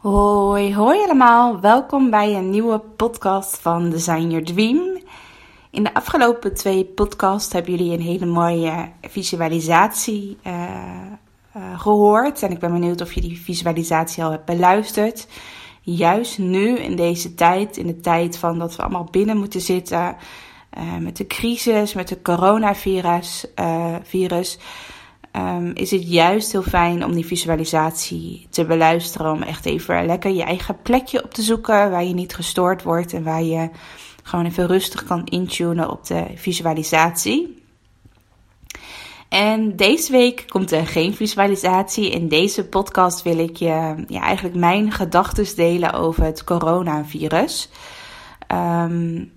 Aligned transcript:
Hoi, 0.00 0.74
hoi 0.74 1.02
allemaal. 1.02 1.60
Welkom 1.60 2.10
bij 2.10 2.34
een 2.34 2.50
nieuwe 2.50 2.78
podcast 2.78 3.58
van 3.58 3.90
Design 3.90 4.28
Your 4.28 4.44
Dream. 4.44 4.98
In 5.70 5.82
de 5.82 5.94
afgelopen 5.94 6.54
twee 6.54 6.84
podcasts 6.84 7.52
hebben 7.52 7.76
jullie 7.76 7.92
een 7.92 8.00
hele 8.00 8.26
mooie 8.26 8.90
visualisatie 9.02 10.38
uh, 10.46 10.52
uh, 11.56 11.80
gehoord. 11.80 12.42
En 12.42 12.50
ik 12.50 12.58
ben 12.58 12.72
benieuwd 12.72 13.00
of 13.00 13.12
je 13.12 13.20
die 13.20 13.40
visualisatie 13.40 14.24
al 14.24 14.30
hebt 14.30 14.44
beluisterd. 14.44 15.28
Juist 15.80 16.38
nu, 16.38 16.78
in 16.78 16.96
deze 16.96 17.34
tijd, 17.34 17.76
in 17.76 17.86
de 17.86 18.00
tijd 18.00 18.38
van 18.38 18.58
dat 18.58 18.76
we 18.76 18.82
allemaal 18.82 19.08
binnen 19.10 19.36
moeten 19.36 19.60
zitten. 19.60 20.16
Uh, 20.78 20.96
met 20.96 21.16
de 21.16 21.26
crisis, 21.26 21.94
met 21.94 22.08
de 22.08 22.22
coronavirus, 22.22 23.46
virus, 24.02 24.58
um, 25.32 25.70
is 25.74 25.90
het 25.90 26.10
juist 26.10 26.52
heel 26.52 26.62
fijn 26.62 27.04
om 27.04 27.12
die 27.12 27.26
visualisatie 27.26 28.46
te 28.50 28.64
beluisteren. 28.64 29.32
Om 29.32 29.42
echt 29.42 29.66
even 29.66 30.06
lekker 30.06 30.30
je 30.30 30.42
eigen 30.42 30.76
plekje 30.82 31.24
op 31.24 31.34
te 31.34 31.42
zoeken 31.42 31.90
waar 31.90 32.04
je 32.04 32.14
niet 32.14 32.34
gestoord 32.34 32.82
wordt 32.82 33.12
en 33.12 33.22
waar 33.22 33.42
je 33.42 33.70
gewoon 34.22 34.44
even 34.44 34.66
rustig 34.66 35.04
kan 35.04 35.24
intunen 35.24 35.90
op 35.90 36.06
de 36.06 36.26
visualisatie. 36.34 37.58
En 39.28 39.76
deze 39.76 40.12
week 40.12 40.44
komt 40.48 40.72
er 40.72 40.86
geen 40.86 41.14
visualisatie. 41.14 42.10
In 42.10 42.28
deze 42.28 42.64
podcast 42.64 43.22
wil 43.22 43.38
ik 43.38 43.56
je 43.56 44.04
ja, 44.08 44.20
eigenlijk 44.20 44.56
mijn 44.56 44.92
gedachten 44.92 45.56
delen 45.56 45.92
over 45.92 46.24
het 46.24 46.44
coronavirus. 46.44 47.68
Um, 48.54 49.32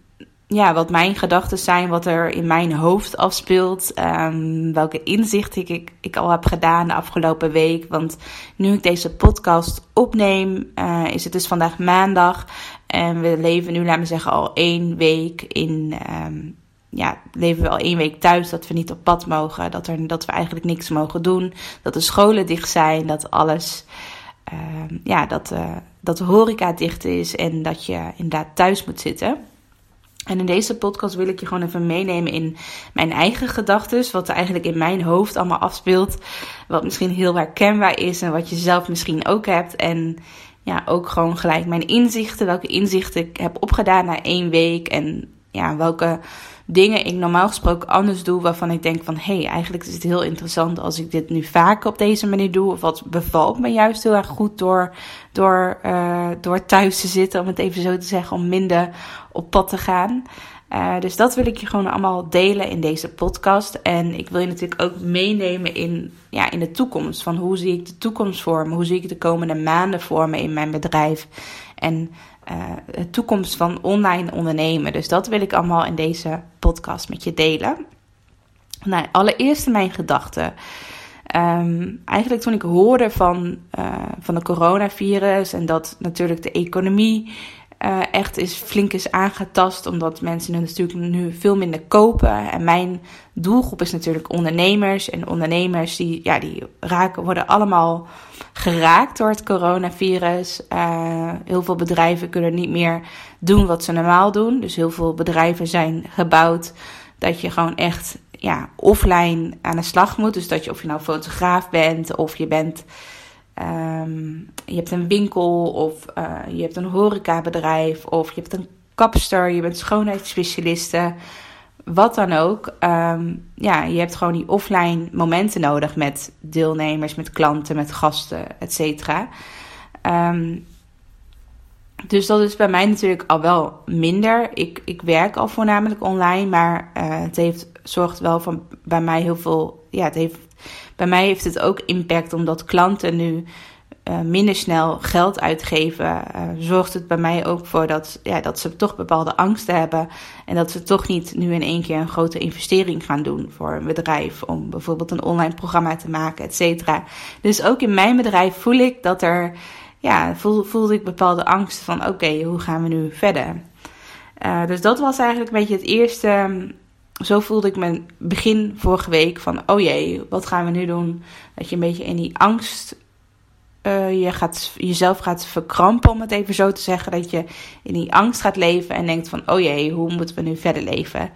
ja, 0.53 0.73
wat 0.73 0.89
mijn 0.89 1.15
gedachten 1.15 1.57
zijn, 1.57 1.89
wat 1.89 2.05
er 2.05 2.29
in 2.29 2.47
mijn 2.47 2.73
hoofd 2.73 3.17
afspeelt, 3.17 3.99
um, 3.99 4.73
welke 4.73 5.03
inzichten 5.03 5.67
ik, 5.67 5.91
ik, 6.01 6.17
al 6.17 6.29
heb 6.29 6.45
gedaan 6.45 6.87
de 6.87 6.93
afgelopen 6.93 7.51
week. 7.51 7.85
Want 7.89 8.17
nu 8.55 8.73
ik 8.73 8.83
deze 8.83 9.15
podcast 9.15 9.87
opneem, 9.93 10.71
uh, 10.75 11.05
is 11.13 11.23
het 11.23 11.33
dus 11.33 11.47
vandaag 11.47 11.77
maandag. 11.77 12.45
En 12.87 13.21
we 13.21 13.37
leven 13.37 13.73
nu, 13.73 13.85
laten 13.85 14.01
we 14.01 14.07
zeggen, 14.07 14.31
al 14.31 14.53
één 14.53 14.97
week 14.97 15.41
in. 15.41 15.93
Um, 16.25 16.55
ja, 16.89 17.17
leven 17.31 17.63
we 17.63 17.69
al 17.69 17.77
één 17.77 17.97
week 17.97 18.19
thuis 18.19 18.49
dat 18.49 18.67
we 18.67 18.73
niet 18.73 18.91
op 18.91 19.03
pad 19.03 19.25
mogen. 19.25 19.71
Dat, 19.71 19.87
er, 19.87 20.07
dat 20.07 20.25
we 20.25 20.31
eigenlijk 20.31 20.65
niks 20.65 20.89
mogen 20.89 21.21
doen. 21.21 21.53
Dat 21.81 21.93
de 21.93 21.99
scholen 21.99 22.45
dicht 22.45 22.69
zijn. 22.69 23.07
Dat 23.07 23.31
alles. 23.31 23.85
Uh, 24.53 24.99
ja, 25.03 25.25
dat, 25.25 25.51
uh, 25.51 25.75
dat 25.99 26.17
de 26.17 26.23
horeca 26.23 26.71
dicht 26.71 27.05
is. 27.05 27.35
En 27.35 27.61
dat 27.61 27.85
je 27.85 28.11
inderdaad 28.15 28.47
thuis 28.55 28.85
moet 28.85 28.99
zitten. 28.99 29.37
En 30.25 30.39
in 30.39 30.45
deze 30.45 30.77
podcast 30.77 31.15
wil 31.15 31.27
ik 31.27 31.39
je 31.39 31.45
gewoon 31.45 31.63
even 31.63 31.85
meenemen 31.85 32.31
in 32.31 32.57
mijn 32.93 33.11
eigen 33.11 33.47
gedachten. 33.47 34.05
Wat 34.11 34.29
er 34.29 34.35
eigenlijk 34.35 34.65
in 34.65 34.77
mijn 34.77 35.01
hoofd 35.01 35.35
allemaal 35.35 35.57
afspeelt. 35.57 36.17
Wat 36.67 36.83
misschien 36.83 37.09
heel 37.09 37.35
herkenbaar 37.35 37.99
is 37.99 38.21
en 38.21 38.31
wat 38.31 38.49
je 38.49 38.55
zelf 38.55 38.87
misschien 38.87 39.25
ook 39.27 39.45
hebt. 39.45 39.75
En 39.75 40.17
ja, 40.63 40.83
ook 40.85 41.09
gewoon 41.09 41.37
gelijk 41.37 41.65
mijn 41.65 41.87
inzichten. 41.87 42.45
Welke 42.45 42.67
inzichten 42.67 43.21
ik 43.21 43.37
heb 43.37 43.57
opgedaan 43.59 44.05
na 44.05 44.21
één 44.21 44.49
week. 44.49 44.87
En 44.87 45.33
ja, 45.51 45.75
welke 45.75 46.19
dingen 46.65 47.05
ik 47.05 47.13
normaal 47.13 47.47
gesproken 47.47 47.87
anders 47.87 48.23
doe. 48.23 48.41
Waarvan 48.41 48.71
ik 48.71 48.83
denk 48.83 49.03
van 49.03 49.17
hé, 49.17 49.37
hey, 49.37 49.45
eigenlijk 49.45 49.83
is 49.85 49.93
het 49.93 50.03
heel 50.03 50.23
interessant 50.23 50.79
als 50.79 50.99
ik 50.99 51.11
dit 51.11 51.29
nu 51.29 51.43
vaker 51.43 51.89
op 51.89 51.97
deze 51.97 52.27
manier 52.27 52.51
doe. 52.51 52.71
Of 52.71 52.81
wat 52.81 53.03
bevalt 53.05 53.59
me 53.59 53.67
juist 53.67 54.03
heel 54.03 54.15
erg 54.15 54.27
goed 54.27 54.57
door, 54.57 54.95
door, 55.31 55.79
uh, 55.85 56.29
door 56.41 56.65
thuis 56.65 57.01
te 57.01 57.07
zitten. 57.07 57.41
Om 57.41 57.47
het 57.47 57.59
even 57.59 57.81
zo 57.81 57.97
te 57.97 58.05
zeggen. 58.05 58.37
Om 58.37 58.49
minder 58.49 58.89
op 59.31 59.49
pad 59.49 59.69
te 59.69 59.77
gaan. 59.77 60.23
Uh, 60.73 60.99
dus 60.99 61.15
dat 61.15 61.35
wil 61.35 61.45
ik 61.45 61.57
je 61.57 61.65
gewoon 61.65 61.87
allemaal 61.87 62.29
delen 62.29 62.69
in 62.69 62.81
deze 62.81 63.09
podcast. 63.09 63.75
En 63.75 64.13
ik 64.13 64.29
wil 64.29 64.39
je 64.39 64.47
natuurlijk 64.47 64.81
ook 64.81 64.99
meenemen 64.99 65.75
in, 65.75 66.13
ja, 66.29 66.51
in 66.51 66.59
de 66.59 66.71
toekomst. 66.71 67.23
Van 67.23 67.35
hoe 67.35 67.57
zie 67.57 67.73
ik 67.73 67.85
de 67.85 67.97
toekomst 67.97 68.41
vormen? 68.41 68.75
Hoe 68.75 68.85
zie 68.85 69.01
ik 69.01 69.09
de 69.09 69.17
komende 69.17 69.55
maanden 69.55 70.01
vormen 70.01 70.39
in 70.39 70.53
mijn 70.53 70.71
bedrijf? 70.71 71.27
En 71.75 72.11
de 72.91 73.09
toekomst 73.09 73.55
van 73.55 73.81
online 73.81 74.31
ondernemen. 74.31 74.93
Dus 74.93 75.07
dat 75.07 75.27
wil 75.27 75.41
ik 75.41 75.53
allemaal 75.53 75.85
in 75.85 75.95
deze 75.95 76.41
podcast 76.59 77.09
met 77.09 77.23
je 77.23 77.33
delen. 77.33 77.85
Nou, 78.83 79.05
allereerst 79.11 79.67
mijn 79.67 79.91
gedachten. 79.91 80.53
Um, 81.35 82.01
eigenlijk 82.05 82.41
toen 82.41 82.53
ik 82.53 82.61
hoorde 82.61 83.09
van, 83.09 83.57
uh, 83.79 83.95
van 84.19 84.35
de 84.35 84.41
coronavirus 84.41 85.53
en 85.53 85.65
dat 85.65 85.95
natuurlijk 85.99 86.43
de 86.43 86.51
economie 86.51 87.33
uh, 87.85 87.99
echt 88.11 88.37
is 88.37 88.53
flink 88.53 88.93
is 88.93 89.11
aangetast, 89.11 89.85
omdat 89.85 90.21
mensen 90.21 90.51
natuurlijk 90.51 90.99
nu 90.99 91.33
veel 91.33 91.55
minder 91.55 91.81
kopen. 91.81 92.51
En 92.51 92.63
mijn 92.63 93.01
doelgroep 93.33 93.81
is 93.81 93.91
natuurlijk 93.91 94.31
ondernemers. 94.31 95.09
En 95.09 95.27
ondernemers 95.27 95.95
die, 95.95 96.19
ja, 96.23 96.39
die 96.39 96.63
raken, 96.79 97.23
worden 97.23 97.47
allemaal 97.47 98.07
geraakt 98.53 99.17
door 99.17 99.29
het 99.29 99.43
coronavirus. 99.43 100.61
Uh, 100.73 101.31
heel 101.45 101.63
veel 101.63 101.75
bedrijven 101.75 102.29
kunnen 102.29 102.53
niet 102.53 102.69
meer 102.69 103.01
doen 103.39 103.65
wat 103.65 103.83
ze 103.83 103.91
normaal 103.91 104.31
doen. 104.31 104.59
Dus 104.59 104.75
heel 104.75 104.91
veel 104.91 105.13
bedrijven 105.13 105.67
zijn 105.67 106.05
gebouwd 106.09 106.73
dat 107.17 107.41
je 107.41 107.51
gewoon 107.51 107.75
echt 107.75 108.17
ja, 108.31 108.69
offline 108.75 109.57
aan 109.61 109.75
de 109.75 109.81
slag 109.81 110.17
moet. 110.17 110.33
Dus 110.33 110.47
dat 110.47 110.63
je 110.63 110.71
of 110.71 110.81
je 110.81 110.87
nou 110.87 110.99
fotograaf 110.99 111.69
bent 111.69 112.15
of 112.15 112.35
je 112.35 112.47
bent 112.47 112.83
Um, 113.61 114.49
je 114.65 114.75
hebt 114.75 114.91
een 114.91 115.07
winkel 115.07 115.71
of 115.71 116.05
uh, 116.17 116.39
je 116.47 116.61
hebt 116.61 116.75
een 116.75 116.85
horecabedrijf 116.85 118.05
of 118.05 118.31
je 118.31 118.41
hebt 118.41 118.53
een 118.53 118.67
kapster, 118.95 119.49
je 119.49 119.61
bent 119.61 119.77
schoonheidsspecialiste, 119.77 121.13
wat 121.83 122.15
dan 122.15 122.31
ook. 122.31 122.73
Um, 122.79 123.49
ja, 123.55 123.83
je 123.83 123.99
hebt 123.99 124.15
gewoon 124.15 124.33
die 124.33 124.49
offline 124.49 125.07
momenten 125.11 125.61
nodig 125.61 125.95
met 125.95 126.31
deelnemers, 126.39 127.15
met 127.15 127.29
klanten, 127.29 127.75
met 127.75 127.91
gasten, 127.91 128.59
et 128.59 128.73
cetera. 128.73 129.27
Um, 130.01 130.65
dus 132.07 132.25
dat 132.25 132.41
is 132.41 132.55
bij 132.55 132.69
mij 132.69 132.85
natuurlijk 132.85 133.23
al 133.27 133.41
wel 133.41 133.79
minder. 133.85 134.49
Ik, 134.53 134.81
ik 134.85 135.01
werk 135.01 135.35
al 135.35 135.47
voornamelijk 135.47 136.03
online, 136.03 136.49
maar 136.49 136.91
uh, 136.97 137.21
het 137.21 137.35
heeft, 137.35 137.67
zorgt 137.83 138.19
wel 138.19 138.39
van 138.39 138.63
bij 138.83 139.01
mij 139.01 139.21
heel 139.21 139.37
veel. 139.37 139.87
Ja, 139.89 140.03
het 140.03 140.15
heeft 140.15 140.37
bij 140.95 141.07
mij 141.07 141.25
heeft 141.25 141.43
het 141.43 141.59
ook 141.59 141.79
impact 141.79 142.33
omdat 142.33 142.65
klanten 142.65 143.15
nu 143.15 143.43
uh, 144.09 144.19
minder 144.19 144.55
snel 144.55 144.97
geld 145.01 145.39
uitgeven. 145.39 146.05
Uh, 146.05 146.41
zorgt 146.57 146.93
het 146.93 147.07
bij 147.07 147.17
mij 147.17 147.45
ook 147.45 147.65
voor 147.65 147.87
dat, 147.87 148.19
ja, 148.23 148.41
dat 148.41 148.59
ze 148.59 148.75
toch 148.75 148.95
bepaalde 148.95 149.35
angsten 149.35 149.79
hebben. 149.79 150.07
En 150.45 150.55
dat 150.55 150.71
ze 150.71 150.83
toch 150.83 151.07
niet 151.07 151.35
nu 151.35 151.53
in 151.53 151.61
één 151.61 151.81
keer 151.81 151.97
een 151.97 152.07
grote 152.07 152.37
investering 152.37 153.05
gaan 153.05 153.23
doen 153.23 153.51
voor 153.55 153.73
een 153.73 153.85
bedrijf. 153.85 154.43
Om 154.43 154.69
bijvoorbeeld 154.69 155.11
een 155.11 155.23
online 155.23 155.53
programma 155.53 155.95
te 155.95 156.09
maken, 156.09 156.45
et 156.45 156.55
cetera. 156.55 157.03
Dus 157.41 157.63
ook 157.63 157.81
in 157.81 157.93
mijn 157.93 158.15
bedrijf 158.15 158.55
voel 158.55 158.77
ik 158.77 159.03
dat 159.03 159.21
er, 159.21 159.53
ja, 159.97 160.35
voel, 160.35 160.63
voelde 160.63 160.93
ik 160.93 161.03
bepaalde 161.03 161.45
angsten 161.45 161.85
van 161.85 162.07
oké, 162.07 162.43
hoe 162.43 162.59
gaan 162.59 162.83
we 162.83 162.89
nu 162.89 163.11
verder? 163.11 163.61
Uh, 164.45 164.65
dus 164.65 164.81
dat 164.81 164.99
was 164.99 165.19
eigenlijk 165.19 165.51
een 165.51 165.59
beetje 165.59 165.75
het 165.75 165.85
eerste 165.85 166.49
zo 167.25 167.39
voelde 167.39 167.67
ik 167.67 167.75
me 167.75 168.01
begin 168.17 168.73
vorige 168.77 169.09
week 169.09 169.39
van, 169.39 169.61
oh 169.65 169.79
jee, 169.79 170.21
wat 170.29 170.45
gaan 170.45 170.65
we 170.65 170.71
nu 170.71 170.85
doen? 170.85 171.23
Dat 171.55 171.69
je 171.69 171.75
een 171.75 171.81
beetje 171.81 172.05
in 172.05 172.15
die 172.15 172.37
angst 172.37 172.95
uh, 173.83 174.21
je 174.23 174.31
gaat, 174.31 174.71
jezelf 174.77 175.17
gaat 175.17 175.45
verkrampen, 175.45 176.09
om 176.09 176.21
het 176.21 176.31
even 176.31 176.53
zo 176.53 176.71
te 176.71 176.81
zeggen. 176.81 177.11
Dat 177.11 177.29
je 177.29 177.43
in 177.83 177.93
die 177.93 178.13
angst 178.13 178.41
gaat 178.41 178.55
leven 178.55 178.95
en 178.95 179.05
denkt 179.05 179.29
van, 179.29 179.41
oh 179.45 179.59
jee, 179.59 179.91
hoe 179.91 180.13
moeten 180.13 180.35
we 180.35 180.41
nu 180.41 180.57
verder 180.57 180.83
leven? 180.83 181.31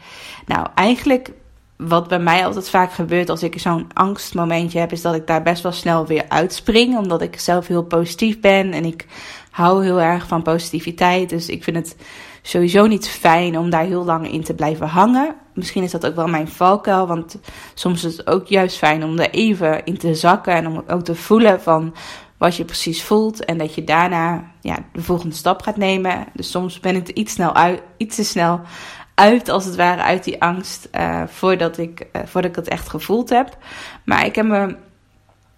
Nou, 0.46 0.68
eigenlijk 0.76 1.32
wat 1.78 2.08
bij 2.08 2.20
mij 2.20 2.46
altijd 2.46 2.70
vaak 2.70 2.92
gebeurt 2.92 3.30
als 3.30 3.44
ik 3.44 3.60
zo'n 3.60 3.88
angstmomentje 3.94 4.80
heb, 4.80 4.92
is 4.92 5.02
dat 5.02 5.16
ik 5.16 5.28
daar 5.28 5.44
best 5.44 5.64
wel 5.64 5.72
snel 5.72 6.06
weer 6.06 6.26
uitspring. 6.28 6.98
Omdat 6.98 7.22
ik 7.22 7.40
zelf 7.40 7.68
heel 7.68 7.84
positief 7.84 8.40
ben 8.40 8.72
en 8.74 8.86
ik 8.86 9.06
hou 9.52 9.84
heel 9.84 10.02
erg 10.02 10.28
van 10.28 10.42
positiviteit. 10.42 11.30
Dus 11.30 11.50
ik 11.50 11.64
vind 11.64 11.78
het 11.78 11.96
sowieso 12.42 12.88
niet 12.88 13.08
fijn 13.08 13.58
om 13.58 13.70
daar 13.70 13.86
heel 13.86 14.06
lang 14.06 14.32
in 14.32 14.44
te 14.44 14.54
blijven 14.54 14.88
hangen. 14.88 15.36
Misschien 15.58 15.84
is 15.84 15.92
dat 15.92 16.06
ook 16.06 16.16
wel 16.16 16.28
mijn 16.28 16.48
valkuil, 16.48 17.08
want 17.08 17.38
soms 17.74 18.04
is 18.04 18.18
het 18.18 18.28
ook 18.28 18.48
juist 18.48 18.78
fijn 18.78 19.04
om 19.04 19.20
er 19.20 19.30
even 19.30 19.86
in 19.86 19.98
te 19.98 20.16
zakken 20.16 20.54
en 20.54 20.68
om 20.68 20.84
ook 20.88 21.04
te 21.04 21.16
voelen 21.16 21.62
van 21.62 21.96
wat 22.38 22.56
je 22.56 22.66
precies 22.66 23.04
voelt 23.04 23.46
en 23.46 23.58
dat 23.58 23.76
je 23.76 23.84
daarna 23.84 24.52
ja, 24.62 24.78
de 24.94 25.02
volgende 25.02 25.36
stap 25.36 25.62
gaat 25.62 25.78
nemen. 25.78 26.26
Dus 26.34 26.52
soms 26.52 26.80
ben 26.80 26.96
ik 26.96 27.08
er 27.08 27.16
iets, 27.16 27.34
snel 27.34 27.56
uit, 27.56 27.82
iets 27.98 28.16
te 28.16 28.24
snel 28.24 28.62
uit, 29.14 29.50
als 29.50 29.66
het 29.66 29.76
ware, 29.76 30.02
uit 30.02 30.24
die 30.24 30.42
angst 30.42 30.90
uh, 30.96 31.24
voordat, 31.28 31.78
ik, 31.78 32.08
uh, 32.16 32.22
voordat 32.26 32.50
ik 32.50 32.56
het 32.56 32.68
echt 32.68 32.90
gevoeld 32.90 33.30
heb. 33.30 33.58
Maar 34.06 34.26
ik 34.26 34.36
heb 34.36 34.46
me 34.46 34.76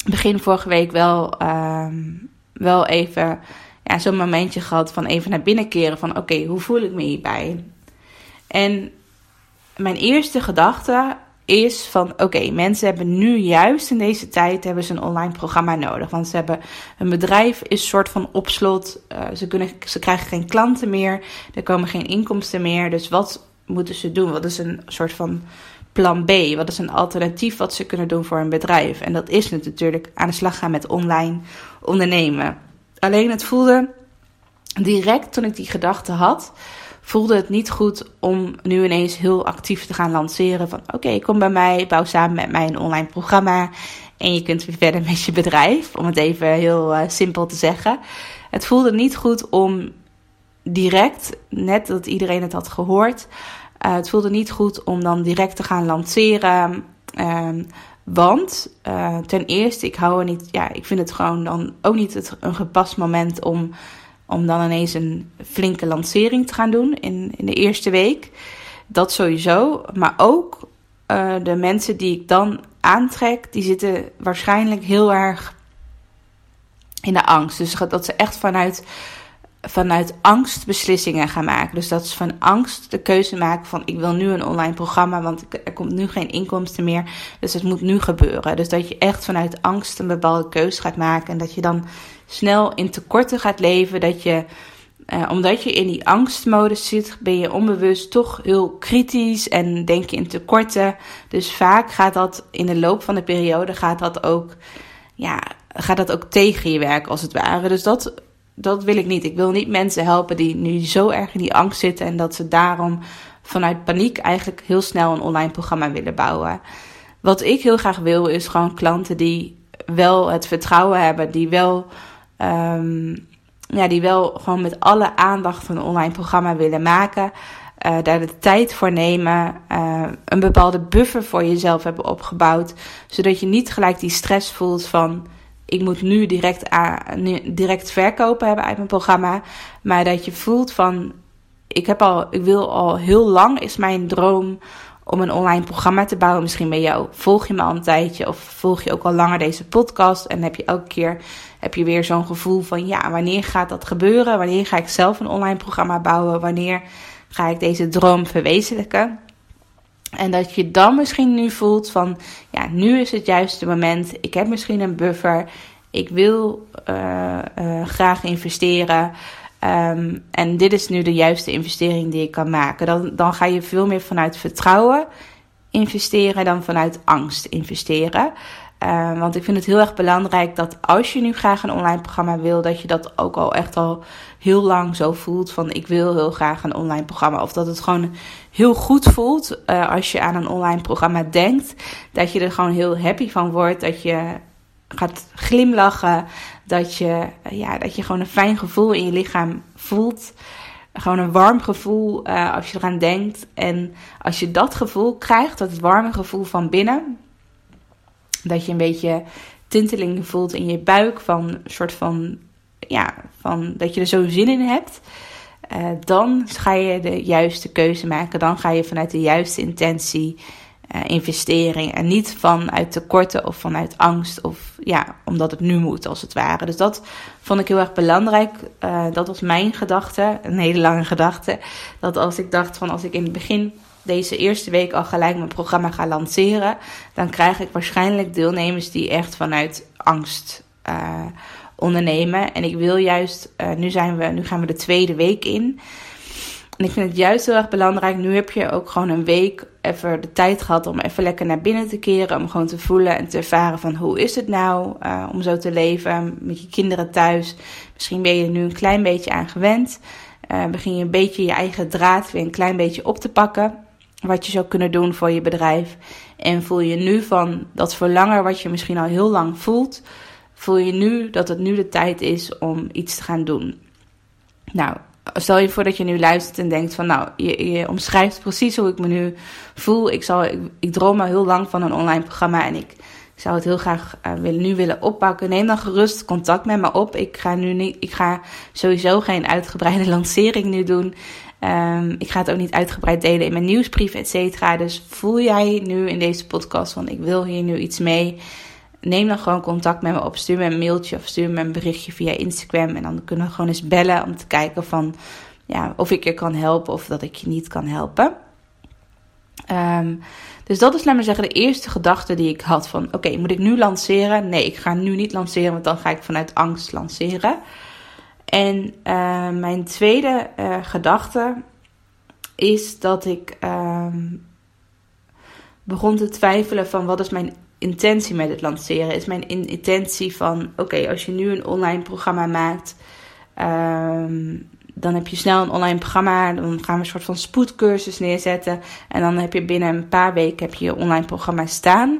begin 0.05 0.39
vorige 0.39 0.69
week 0.69 0.91
wel, 0.91 1.37
ehm, 1.37 2.03
wel 2.53 2.85
even 2.85 3.39
ja, 3.83 3.99
zo'n 3.99 4.15
momentje 4.15 4.61
gehad 4.61 4.93
van 4.93 5.05
even 5.05 5.29
naar 5.29 5.41
binnen 5.41 5.67
keren 5.67 5.97
van 5.97 6.17
oké, 6.17 6.43
hoe 6.45 6.59
voel 6.59 6.81
ik 6.81 6.91
me 6.91 7.01
hierbij? 7.01 7.63
En 8.47 8.91
mijn 9.79 9.95
eerste 9.95 10.41
gedachte 10.41 11.17
is 11.45 11.85
van 11.85 12.13
oké, 12.17 12.51
mensen 12.51 12.87
hebben 12.87 13.17
nu 13.17 13.37
juist 13.37 13.91
in 13.91 13.97
deze 13.97 14.29
tijd 14.29 14.63
hebben 14.63 14.83
ze 14.83 14.93
een 14.93 15.01
online 15.01 15.31
programma 15.31 15.75
nodig. 15.75 16.09
Want 16.09 16.27
ze 16.27 16.35
hebben 16.35 16.59
een 16.97 17.09
bedrijf 17.09 17.61
is 17.61 17.87
soort 17.87 18.09
van 18.09 18.29
op 18.31 18.49
slot. 18.49 18.99
Uh, 19.11 19.21
ze, 19.35 19.47
kunnen, 19.47 19.69
ze 19.85 19.99
krijgen 19.99 20.27
geen 20.27 20.47
klanten 20.47 20.89
meer. 20.89 21.23
Er 21.53 21.63
komen 21.63 21.87
geen 21.87 22.05
inkomsten 22.05 22.61
meer. 22.61 22.89
Dus 22.89 23.09
wat 23.09 23.45
moeten 23.65 23.95
ze 23.95 24.11
doen? 24.11 24.31
Wat 24.31 24.45
is 24.45 24.57
een 24.57 24.81
soort 24.85 25.13
van 25.13 25.41
plan 25.91 26.25
B? 26.25 26.31
Wat 26.55 26.69
is 26.69 26.77
een 26.77 26.91
alternatief 26.91 27.57
wat 27.57 27.73
ze 27.73 27.85
kunnen 27.85 28.07
doen 28.07 28.25
voor 28.25 28.39
een 28.39 28.49
bedrijf? 28.49 29.01
En 29.01 29.13
dat 29.13 29.29
is 29.29 29.49
natuurlijk 29.49 30.11
aan 30.13 30.27
de 30.27 30.33
slag 30.33 30.57
gaan 30.57 30.71
met 30.71 30.87
online 30.87 31.37
ondernemen. 31.81 32.57
Alleen 32.99 33.29
het 33.29 33.43
voelde 33.43 33.89
direct 34.81 35.33
toen 35.33 35.43
ik 35.43 35.55
die 35.55 35.69
gedachte 35.69 36.11
had 36.11 36.51
voelde 37.09 37.35
het 37.35 37.49
niet 37.49 37.69
goed 37.69 38.03
om 38.19 38.55
nu 38.63 38.83
ineens 38.83 39.17
heel 39.17 39.45
actief 39.45 39.85
te 39.85 39.93
gaan 39.93 40.11
lanceren. 40.11 40.69
Van 40.69 40.81
oké, 40.93 41.19
kom 41.19 41.39
bij 41.39 41.49
mij, 41.49 41.85
bouw 41.87 42.03
samen 42.03 42.35
met 42.35 42.51
mij 42.51 42.67
een 42.67 42.79
online 42.79 43.07
programma. 43.07 43.69
En 44.17 44.33
je 44.33 44.41
kunt 44.41 44.65
weer 44.65 44.75
verder 44.77 45.01
met 45.01 45.23
je 45.23 45.31
bedrijf. 45.31 45.95
Om 45.95 46.05
het 46.05 46.17
even 46.17 46.47
heel 46.47 46.93
uh, 46.93 47.01
simpel 47.07 47.45
te 47.45 47.55
zeggen. 47.55 47.99
Het 48.49 48.65
voelde 48.65 48.91
niet 48.91 49.15
goed 49.15 49.49
om 49.49 49.89
direct, 50.63 51.37
net 51.49 51.87
dat 51.87 52.05
iedereen 52.05 52.41
het 52.41 52.53
had 52.53 52.67
gehoord. 52.67 53.27
Uh, 53.85 53.93
het 53.93 54.09
voelde 54.09 54.29
niet 54.29 54.51
goed 54.51 54.83
om 54.83 55.03
dan 55.03 55.21
direct 55.23 55.55
te 55.55 55.63
gaan 55.63 55.85
lanceren. 55.85 56.83
Uh, 57.19 57.49
want 58.03 58.69
uh, 58.87 59.17
ten 59.17 59.45
eerste, 59.45 59.85
ik 59.85 59.95
hou 59.95 60.19
er 60.19 60.25
niet. 60.25 60.47
Ja, 60.51 60.73
ik 60.73 60.85
vind 60.85 60.99
het 60.99 61.11
gewoon 61.11 61.43
dan 61.43 61.73
ook 61.81 61.95
niet 61.95 62.13
het, 62.13 62.37
een 62.39 62.55
gepast 62.55 62.97
moment 62.97 63.43
om 63.43 63.71
om 64.29 64.45
dan 64.45 64.63
ineens 64.63 64.93
een 64.93 65.31
flinke 65.45 65.85
lancering 65.85 66.47
te 66.47 66.53
gaan 66.53 66.71
doen 66.71 66.93
in, 66.93 67.31
in 67.37 67.45
de 67.45 67.53
eerste 67.53 67.89
week. 67.89 68.31
Dat 68.87 69.11
sowieso. 69.11 69.83
Maar 69.93 70.13
ook 70.17 70.59
uh, 71.11 71.35
de 71.43 71.55
mensen 71.55 71.97
die 71.97 72.21
ik 72.21 72.27
dan 72.27 72.59
aantrek, 72.79 73.53
die 73.53 73.63
zitten 73.63 74.09
waarschijnlijk 74.17 74.83
heel 74.83 75.13
erg 75.13 75.55
in 77.01 77.13
de 77.13 77.25
angst. 77.25 77.57
Dus 77.57 77.73
dat 77.73 78.05
ze 78.05 78.13
echt 78.13 78.37
vanuit, 78.37 78.85
vanuit 79.61 80.13
angst 80.21 80.65
beslissingen 80.65 81.27
gaan 81.27 81.45
maken. 81.45 81.75
Dus 81.75 81.87
dat 81.87 82.07
ze 82.07 82.15
van 82.15 82.31
angst 82.39 82.91
de 82.91 83.01
keuze 83.01 83.37
maken 83.37 83.65
van 83.65 83.81
ik 83.85 83.97
wil 83.97 84.13
nu 84.13 84.29
een 84.29 84.45
online 84.45 84.73
programma, 84.73 85.21
want 85.21 85.45
er 85.63 85.73
komt 85.73 85.91
nu 85.91 86.07
geen 86.07 86.29
inkomsten 86.29 86.83
meer. 86.83 87.03
Dus 87.39 87.53
het 87.53 87.63
moet 87.63 87.81
nu 87.81 87.99
gebeuren. 87.99 88.55
Dus 88.55 88.69
dat 88.69 88.87
je 88.87 88.97
echt 88.97 89.25
vanuit 89.25 89.61
angst 89.61 89.99
een 89.99 90.07
bepaalde 90.07 90.49
keuze 90.49 90.81
gaat 90.81 90.97
maken. 90.97 91.31
En 91.31 91.37
dat 91.37 91.53
je 91.53 91.61
dan 91.61 91.85
snel 92.29 92.73
in 92.73 92.89
tekorten 92.89 93.39
gaat 93.39 93.59
leven. 93.59 93.99
Dat 93.99 94.23
je, 94.23 94.45
uh, 95.07 95.29
omdat 95.31 95.63
je 95.63 95.71
in 95.71 95.87
die 95.87 96.07
angstmodus 96.07 96.87
zit, 96.87 97.17
ben 97.19 97.39
je 97.39 97.53
onbewust 97.53 98.11
toch 98.11 98.39
heel 98.43 98.69
kritisch 98.69 99.49
en 99.49 99.85
denk 99.85 100.09
je 100.09 100.17
in 100.17 100.27
tekorten. 100.27 100.95
Dus 101.27 101.51
vaak 101.51 101.91
gaat 101.91 102.13
dat 102.13 102.45
in 102.51 102.65
de 102.65 102.75
loop 102.75 103.03
van 103.03 103.15
de 103.15 103.23
periode 103.23 103.73
gaat 103.73 103.99
dat 103.99 104.23
ook, 104.23 104.55
ja, 105.15 105.41
gaat 105.73 105.97
dat 105.97 106.11
ook 106.11 106.23
tegen 106.23 106.71
je 106.71 106.79
werk 106.79 107.07
als 107.07 107.21
het 107.21 107.33
ware. 107.33 107.67
Dus 107.67 107.83
dat, 107.83 108.13
dat 108.53 108.83
wil 108.83 108.97
ik 108.97 109.05
niet. 109.05 109.23
Ik 109.23 109.35
wil 109.35 109.51
niet 109.51 109.67
mensen 109.67 110.05
helpen 110.05 110.37
die 110.37 110.55
nu 110.55 110.85
zo 110.85 111.09
erg 111.09 111.33
in 111.33 111.41
die 111.41 111.53
angst 111.53 111.79
zitten 111.79 112.05
en 112.05 112.17
dat 112.17 112.35
ze 112.35 112.47
daarom 112.47 112.99
vanuit 113.41 113.83
paniek 113.83 114.17
eigenlijk 114.17 114.63
heel 114.65 114.81
snel 114.81 115.13
een 115.13 115.21
online 115.21 115.51
programma 115.51 115.91
willen 115.91 116.15
bouwen. 116.15 116.61
Wat 117.19 117.41
ik 117.41 117.61
heel 117.61 117.77
graag 117.77 117.97
wil 117.97 118.25
is 118.25 118.47
gewoon 118.47 118.75
klanten 118.75 119.17
die 119.17 119.57
wel 119.85 120.27
het 120.27 120.47
vertrouwen 120.47 121.01
hebben, 121.01 121.31
die 121.31 121.49
wel 121.49 121.85
Um, 122.41 123.27
ja, 123.67 123.87
die 123.87 124.01
wel 124.01 124.39
gewoon 124.41 124.61
met 124.61 124.79
alle 124.79 125.15
aandacht 125.15 125.69
een 125.69 125.81
online 125.81 126.13
programma 126.13 126.55
willen 126.55 126.81
maken. 126.81 127.31
Uh, 127.85 127.97
daar 128.03 128.19
de 128.19 128.39
tijd 128.39 128.73
voor 128.73 128.91
nemen. 128.91 129.55
Uh, 129.71 130.07
een 130.25 130.39
bepaalde 130.39 130.79
buffer 130.79 131.23
voor 131.23 131.43
jezelf 131.43 131.83
hebben 131.83 132.05
opgebouwd. 132.05 132.73
Zodat 133.07 133.39
je 133.39 133.45
niet 133.45 133.73
gelijk 133.73 133.99
die 133.99 134.09
stress 134.09 134.51
voelt 134.51 134.85
van. 134.85 135.27
Ik 135.65 135.81
moet 135.81 136.01
nu 136.01 136.25
direct, 136.25 136.69
nu 137.15 137.53
direct 137.53 137.91
verkopen 137.91 138.47
hebben 138.47 138.65
uit 138.65 138.75
mijn 138.75 138.87
programma. 138.87 139.41
Maar 139.81 140.03
dat 140.03 140.25
je 140.25 140.31
voelt 140.31 140.71
van. 140.71 141.13
Ik, 141.67 141.85
heb 141.85 142.01
al, 142.01 142.27
ik 142.29 142.43
wil 142.43 142.71
al 142.71 142.97
heel 142.97 143.27
lang, 143.27 143.59
is 143.59 143.77
mijn 143.77 144.07
droom 144.07 144.59
om 145.09 145.21
een 145.21 145.31
online 145.31 145.63
programma 145.63 146.05
te 146.05 146.17
bouwen. 146.17 146.41
Misschien 146.41 146.69
bij 146.69 146.81
jou 146.81 147.07
volg 147.11 147.47
je 147.47 147.53
me 147.53 147.61
al 147.61 147.75
een 147.75 147.81
tijdje 147.81 148.27
of 148.27 148.37
volg 148.37 148.81
je 148.81 148.93
ook 148.93 149.03
al 149.03 149.13
langer 149.13 149.37
deze 149.37 149.65
podcast 149.65 150.25
en 150.25 150.43
heb 150.43 150.55
je 150.55 150.65
elke 150.65 150.87
keer 150.87 151.21
heb 151.59 151.75
je 151.75 151.83
weer 151.83 152.03
zo'n 152.03 152.25
gevoel 152.25 152.61
van 152.61 152.87
ja, 152.87 153.11
wanneer 153.11 153.43
gaat 153.43 153.69
dat 153.69 153.85
gebeuren? 153.85 154.37
Wanneer 154.37 154.65
ga 154.65 154.77
ik 154.77 154.87
zelf 154.87 155.19
een 155.19 155.27
online 155.27 155.55
programma 155.55 155.99
bouwen? 155.99 156.39
Wanneer 156.39 156.81
ga 157.27 157.47
ik 157.47 157.59
deze 157.59 157.89
droom 157.89 158.25
verwezenlijken? 158.25 159.19
En 160.09 160.31
dat 160.31 160.55
je 160.55 160.71
dan 160.71 160.95
misschien 160.95 161.33
nu 161.33 161.49
voelt 161.49 161.91
van 161.91 162.17
ja, 162.49 162.67
nu 162.67 162.99
is 162.99 163.11
het 163.11 163.25
juiste 163.25 163.65
moment. 163.65 164.13
Ik 164.21 164.33
heb 164.33 164.47
misschien 164.47 164.79
een 164.79 164.95
buffer. 164.95 165.49
Ik 165.91 166.09
wil 166.09 166.67
uh, 166.89 167.39
uh, 167.59 167.85
graag 167.85 168.23
investeren. 168.23 169.11
Um, 169.63 170.23
en 170.31 170.57
dit 170.57 170.73
is 170.73 170.87
nu 170.87 171.01
de 171.01 171.13
juiste 171.13 171.51
investering 171.51 172.11
die 172.11 172.23
ik 172.23 172.31
kan 172.31 172.49
maken. 172.49 172.85
Dan, 172.85 173.11
dan 173.15 173.33
ga 173.33 173.45
je 173.45 173.61
veel 173.61 173.87
meer 173.87 174.01
vanuit 174.01 174.37
vertrouwen 174.37 175.07
investeren 175.69 176.45
dan 176.45 176.63
vanuit 176.63 176.99
angst 177.05 177.45
investeren. 177.45 178.33
Uh, 178.83 179.19
want 179.19 179.35
ik 179.35 179.43
vind 179.43 179.57
het 179.57 179.65
heel 179.65 179.79
erg 179.79 179.93
belangrijk 179.93 180.55
dat 180.55 180.77
als 180.81 181.13
je 181.13 181.21
nu 181.21 181.33
graag 181.33 181.63
een 181.63 181.71
online 181.71 182.01
programma 182.01 182.39
wil, 182.39 182.61
dat 182.61 182.81
je 182.81 182.87
dat 182.87 183.17
ook 183.17 183.37
al 183.37 183.53
echt 183.53 183.77
al 183.77 184.03
heel 184.39 184.61
lang 184.61 184.95
zo 184.95 185.11
voelt 185.11 185.51
van 185.51 185.71
ik 185.71 185.87
wil 185.87 186.15
heel 186.15 186.31
graag 186.31 186.63
een 186.63 186.75
online 186.75 187.05
programma. 187.05 187.41
Of 187.41 187.53
dat 187.53 187.67
het 187.67 187.79
gewoon 187.79 188.15
heel 188.51 188.73
goed 188.73 189.05
voelt 189.05 189.59
uh, 189.65 189.89
als 189.91 190.11
je 190.11 190.21
aan 190.21 190.35
een 190.35 190.47
online 190.47 190.81
programma 190.81 191.23
denkt. 191.23 191.75
Dat 192.11 192.31
je 192.31 192.39
er 192.39 192.51
gewoon 192.51 192.71
heel 192.71 192.99
happy 192.99 193.29
van 193.29 193.51
wordt. 193.51 193.81
Dat 193.81 194.01
je 194.01 194.35
gaat 194.95 195.27
glimlachen. 195.35 196.25
Dat 196.63 196.95
je, 196.95 197.27
ja, 197.49 197.77
dat 197.77 197.95
je 197.95 198.03
gewoon 198.03 198.21
een 198.21 198.27
fijn 198.27 198.57
gevoel 198.57 198.91
in 198.91 199.05
je 199.05 199.11
lichaam 199.11 199.63
voelt. 199.75 200.33
Gewoon 200.93 201.19
een 201.19 201.31
warm 201.31 201.61
gevoel 201.61 202.27
uh, 202.27 202.55
als 202.55 202.71
je 202.71 202.77
eraan 202.77 202.97
denkt. 202.97 203.47
En 203.53 203.93
als 204.21 204.39
je 204.39 204.51
dat 204.51 204.75
gevoel 204.75 205.15
krijgt, 205.15 205.57
dat 205.57 205.79
warme 205.79 206.13
gevoel 206.13 206.43
van 206.43 206.69
binnen. 206.69 207.17
Dat 208.43 208.65
je 208.65 208.71
een 208.71 208.77
beetje 208.77 209.23
tinteling 209.67 210.27
voelt 210.27 210.53
in 210.53 210.65
je 210.65 210.77
buik. 210.77 211.19
Van 211.19 211.47
een 211.47 211.61
soort 211.65 211.91
van, 211.91 212.37
ja, 212.79 213.13
van 213.39 213.73
dat 213.77 213.93
je 213.93 214.01
er 214.01 214.07
zo 214.07 214.27
zin 214.27 214.47
in 214.47 214.61
hebt. 214.61 215.01
Uh, 215.75 215.89
dan 215.99 216.43
ga 216.47 216.73
je 216.73 216.99
de 216.99 217.23
juiste 217.23 217.71
keuze 217.71 218.07
maken. 218.07 218.39
Dan 218.39 218.57
ga 218.57 218.69
je 218.69 218.83
vanuit 218.83 219.11
de 219.11 219.21
juiste 219.21 219.61
intentie 219.61 220.37
uh, 220.95 221.01
investering. 221.05 221.93
En 221.93 222.07
niet 222.07 222.35
vanuit 222.37 222.91
tekorten 222.91 223.45
of 223.45 223.55
vanuit 223.55 223.97
angst 223.97 224.41
of 224.41 224.59
ja, 224.79 225.15
omdat 225.25 225.51
het 225.51 225.59
nu 225.59 225.77
moet 225.77 226.07
als 226.07 226.21
het 226.21 226.33
ware. 226.33 226.65
Dus 226.65 226.77
dat 226.77 227.01
vond 227.41 227.59
ik 227.59 227.67
heel 227.67 227.77
erg 227.77 227.93
belangrijk. 227.93 228.51
Uh, 228.83 229.05
dat 229.13 229.27
was 229.27 229.39
mijn 229.39 229.73
gedachte, 229.73 230.39
een 230.43 230.59
hele 230.59 230.79
lange 230.79 231.05
gedachte. 231.05 231.59
Dat 231.99 232.17
als 232.17 232.39
ik 232.39 232.51
dacht 232.51 232.77
van 232.77 232.89
als 232.89 233.03
ik 233.03 233.13
in 233.13 233.23
het 233.23 233.31
begin 233.31 233.73
deze 234.01 234.37
eerste 234.37 234.71
week 234.71 234.93
al 234.93 235.03
gelijk 235.03 235.35
mijn 235.35 235.47
programma 235.47 235.91
ga 235.91 236.07
lanceren, 236.07 236.77
dan 237.13 237.29
krijg 237.29 237.59
ik 237.59 237.69
waarschijnlijk 237.71 238.33
deelnemers 238.33 238.91
die 238.91 239.09
echt 239.09 239.35
vanuit 239.35 239.85
angst 239.97 240.63
uh, 240.89 241.25
ondernemen. 241.75 242.53
En 242.53 242.63
ik 242.63 242.75
wil 242.75 242.95
juist, 242.95 243.49
nu, 243.77 243.89
zijn 243.89 244.17
we, 244.17 244.25
nu 244.25 244.45
gaan 244.45 244.59
we 244.59 244.65
de 244.65 244.73
tweede 244.73 245.15
week 245.15 245.45
in. 245.45 245.79
En 246.79 246.85
ik 246.85 246.91
vind 246.91 247.07
het 247.07 247.17
juist 247.17 247.45
heel 247.45 247.55
erg 247.55 247.69
belangrijk. 247.69 248.17
Nu 248.17 248.35
heb 248.35 248.51
je 248.51 248.69
ook 248.69 248.89
gewoon 248.89 249.09
een 249.09 249.25
week 249.25 249.65
even 249.81 250.21
de 250.21 250.31
tijd 250.31 250.61
gehad 250.61 250.87
om 250.87 250.99
even 250.99 251.23
lekker 251.23 251.45
naar 251.45 251.61
binnen 251.61 251.87
te 251.87 251.99
keren. 251.99 252.37
Om 252.37 252.49
gewoon 252.49 252.67
te 252.67 252.79
voelen 252.79 253.17
en 253.17 253.27
te 253.27 253.37
ervaren 253.37 253.79
van 253.79 253.95
hoe 253.95 254.19
is 254.19 254.35
het 254.35 254.47
nou 254.47 254.95
uh, 255.01 255.29
om 255.33 255.41
zo 255.41 255.57
te 255.57 255.71
leven 255.71 256.37
met 256.41 256.61
je 256.61 256.69
kinderen 256.69 257.11
thuis. 257.11 257.55
Misschien 257.93 258.21
ben 258.21 258.35
je 258.35 258.43
er 258.43 258.49
nu 258.49 258.63
een 258.63 258.73
klein 258.73 259.03
beetje 259.03 259.31
aan 259.31 259.49
gewend. 259.49 259.99
Uh, 260.51 260.65
begin 260.65 260.95
je 260.95 261.03
een 261.03 261.11
beetje 261.11 261.45
je 261.45 261.51
eigen 261.51 261.89
draad 261.89 262.31
weer 262.31 262.41
een 262.41 262.51
klein 262.51 262.77
beetje 262.77 263.05
op 263.05 263.17
te 263.17 263.29
pakken. 263.29 263.75
Wat 264.21 264.45
je 264.45 264.51
zou 264.51 264.65
kunnen 264.65 264.91
doen 264.91 265.13
voor 265.13 265.31
je 265.31 265.41
bedrijf. 265.41 265.97
En 266.37 266.63
voel 266.63 266.79
je 266.79 266.95
nu 266.95 267.21
van 267.21 267.67
dat 267.73 267.95
verlangen 267.95 268.43
wat 268.43 268.61
je 268.61 268.69
misschien 268.69 268.97
al 268.97 269.07
heel 269.07 269.29
lang 269.29 269.57
voelt. 269.57 270.01
Voel 270.53 270.77
je 270.77 270.93
nu 270.93 271.29
dat 271.29 271.47
het 271.47 271.59
nu 271.59 271.75
de 271.75 271.89
tijd 271.89 272.21
is 272.21 272.57
om 272.57 272.89
iets 272.91 273.15
te 273.15 273.23
gaan 273.23 273.43
doen. 273.43 273.79
Nou, 274.71 274.97
stel 275.33 275.57
je 275.57 275.69
voor 275.69 275.83
dat 275.83 275.97
je 275.97 276.03
nu 276.03 276.19
luistert 276.19 276.57
en 276.57 276.69
denkt 276.69 276.95
van 276.95 277.05
nou, 277.05 277.29
je, 277.35 277.85
omschrijft 277.89 278.39
precies 278.39 278.77
hoe 278.77 278.89
ik 278.89 278.99
me 278.99 279.07
nu 279.07 279.35
voel. 279.75 280.11
Ik, 280.11 280.23
zal, 280.23 280.43
ik, 280.79 280.93
droom 280.93 281.19
al 281.19 281.25
heel 281.25 281.45
lang 281.45 281.69
van 281.69 281.81
een 281.81 281.93
online 281.93 282.23
programma 282.23 282.65
en 282.65 282.75
ik 282.75 282.95
zou 283.35 283.55
het 283.55 283.63
heel 283.63 283.77
graag 283.77 284.15
willen, 284.41 284.61
nu 284.61 284.75
willen 284.75 285.01
oppakken. 285.01 285.49
Neem 285.49 285.67
dan 285.67 285.77
gerust 285.77 286.25
contact 286.25 286.65
met 286.65 286.79
me 286.79 286.91
op. 286.91 287.15
Ik 287.15 287.37
ga 287.37 287.55
nu 287.55 287.73
niet, 287.73 287.97
ik 287.99 288.11
ga 288.11 288.41
sowieso 288.71 289.19
geen 289.19 289.47
uitgebreide 289.47 290.09
lancering 290.15 290.65
nu 290.65 290.83
doen. 290.83 291.13
Um, 291.59 292.15
ik 292.17 292.29
ga 292.29 292.39
het 292.39 292.51
ook 292.51 292.57
niet 292.57 292.71
uitgebreid 292.71 293.21
delen 293.21 293.45
in 293.45 293.51
mijn 293.51 293.65
nieuwsbrief, 293.65 294.13
et 294.13 294.29
cetera. 294.29 294.77
Dus 294.77 295.05
voel 295.07 295.41
jij 295.41 295.81
nu 295.85 296.09
in 296.09 296.19
deze 296.19 296.47
podcast 296.47 296.93
van 296.93 297.07
ik 297.07 297.19
wil 297.19 297.45
hier 297.45 297.63
nu 297.63 297.77
iets 297.77 297.99
mee. 297.99 298.37
Neem 299.01 299.27
dan 299.27 299.39
gewoon 299.39 299.61
contact 299.61 300.01
met 300.01 300.13
me 300.13 300.23
op. 300.23 300.37
Stuur 300.37 300.57
me 300.57 300.65
een 300.65 300.77
mailtje 300.77 301.15
of 301.15 301.25
stuur 301.25 301.49
me 301.49 301.61
een 301.61 301.71
berichtje 301.71 302.11
via 302.11 302.31
Instagram. 302.31 302.95
En 302.95 303.03
dan 303.03 303.21
kunnen 303.25 303.45
we 303.45 303.51
gewoon 303.51 303.67
eens 303.67 303.87
bellen 303.87 304.23
om 304.23 304.35
te 304.35 304.47
kijken 304.47 304.83
van, 304.83 305.15
ja, 305.65 305.93
of 305.95 306.11
ik 306.11 306.23
je 306.23 306.33
kan 306.33 306.53
helpen 306.53 306.93
of 306.93 307.05
dat 307.05 307.21
ik 307.21 307.35
je 307.35 307.47
niet 307.47 307.67
kan 307.67 307.87
helpen. 307.87 308.35
Ehm, 309.65 310.15
dus 310.63 310.79
dat 310.79 310.93
is, 310.93 311.03
laat 311.03 311.15
maar 311.15 311.23
zeggen, 311.23 311.43
de 311.43 311.55
eerste 311.55 311.89
gedachte 311.89 312.33
die 312.33 312.49
ik 312.49 312.61
had 312.61 312.87
van... 312.87 313.07
oké, 313.11 313.37
moet 313.37 313.51
ik 313.51 313.59
nu 313.59 313.77
lanceren? 313.77 314.49
Nee, 314.49 314.65
ik 314.65 314.75
ga 314.75 314.93
nu 314.93 315.15
niet 315.15 315.33
lanceren, 315.33 315.71
want 315.71 315.83
dan 315.83 315.97
ga 315.97 316.09
ik 316.09 316.23
vanuit 316.23 316.55
angst 316.55 316.91
lanceren. 316.91 317.59
En 318.45 318.93
uh, 319.03 319.49
mijn 319.49 319.83
tweede 319.83 320.49
uh, 320.59 320.77
gedachte 320.81 321.55
is 322.55 322.99
dat 322.99 323.25
ik 323.25 323.57
ehm, 323.59 324.27
begon 325.83 326.15
te 326.15 326.29
twijfelen 326.29 326.87
van 326.87 327.05
wat 327.05 327.19
is 327.19 327.29
mijn 327.29 327.53
intentie 327.79 328.35
met 328.35 328.49
het 328.49 328.61
lanceren? 328.61 329.15
Is 329.15 329.25
mijn 329.25 329.47
intentie 329.47 330.35
van, 330.35 330.69
oké, 330.75 331.09
als 331.09 331.25
je 331.25 331.31
nu 331.31 331.51
een 331.51 331.65
online 331.65 332.01
programma 332.01 332.45
maakt... 332.45 332.95
Um, 333.61 334.69
dan 334.93 335.13
heb 335.13 335.27
je 335.27 335.35
snel 335.35 335.61
een 335.61 335.69
online 335.69 335.97
programma. 335.97 336.53
Dan 336.53 336.83
gaan 336.83 336.95
we 336.95 337.01
een 337.01 337.09
soort 337.09 337.23
van 337.23 337.35
spoedcursus 337.35 338.19
neerzetten. 338.19 338.81
En 339.07 339.21
dan 339.21 339.37
heb 339.37 339.53
je 339.53 339.65
binnen 339.65 339.95
een 339.95 340.07
paar 340.07 340.33
weken 340.33 340.65
heb 340.65 340.75
je, 340.75 340.85
je 340.85 340.95
online 340.95 341.25
programma 341.25 341.65
staan. 341.65 342.19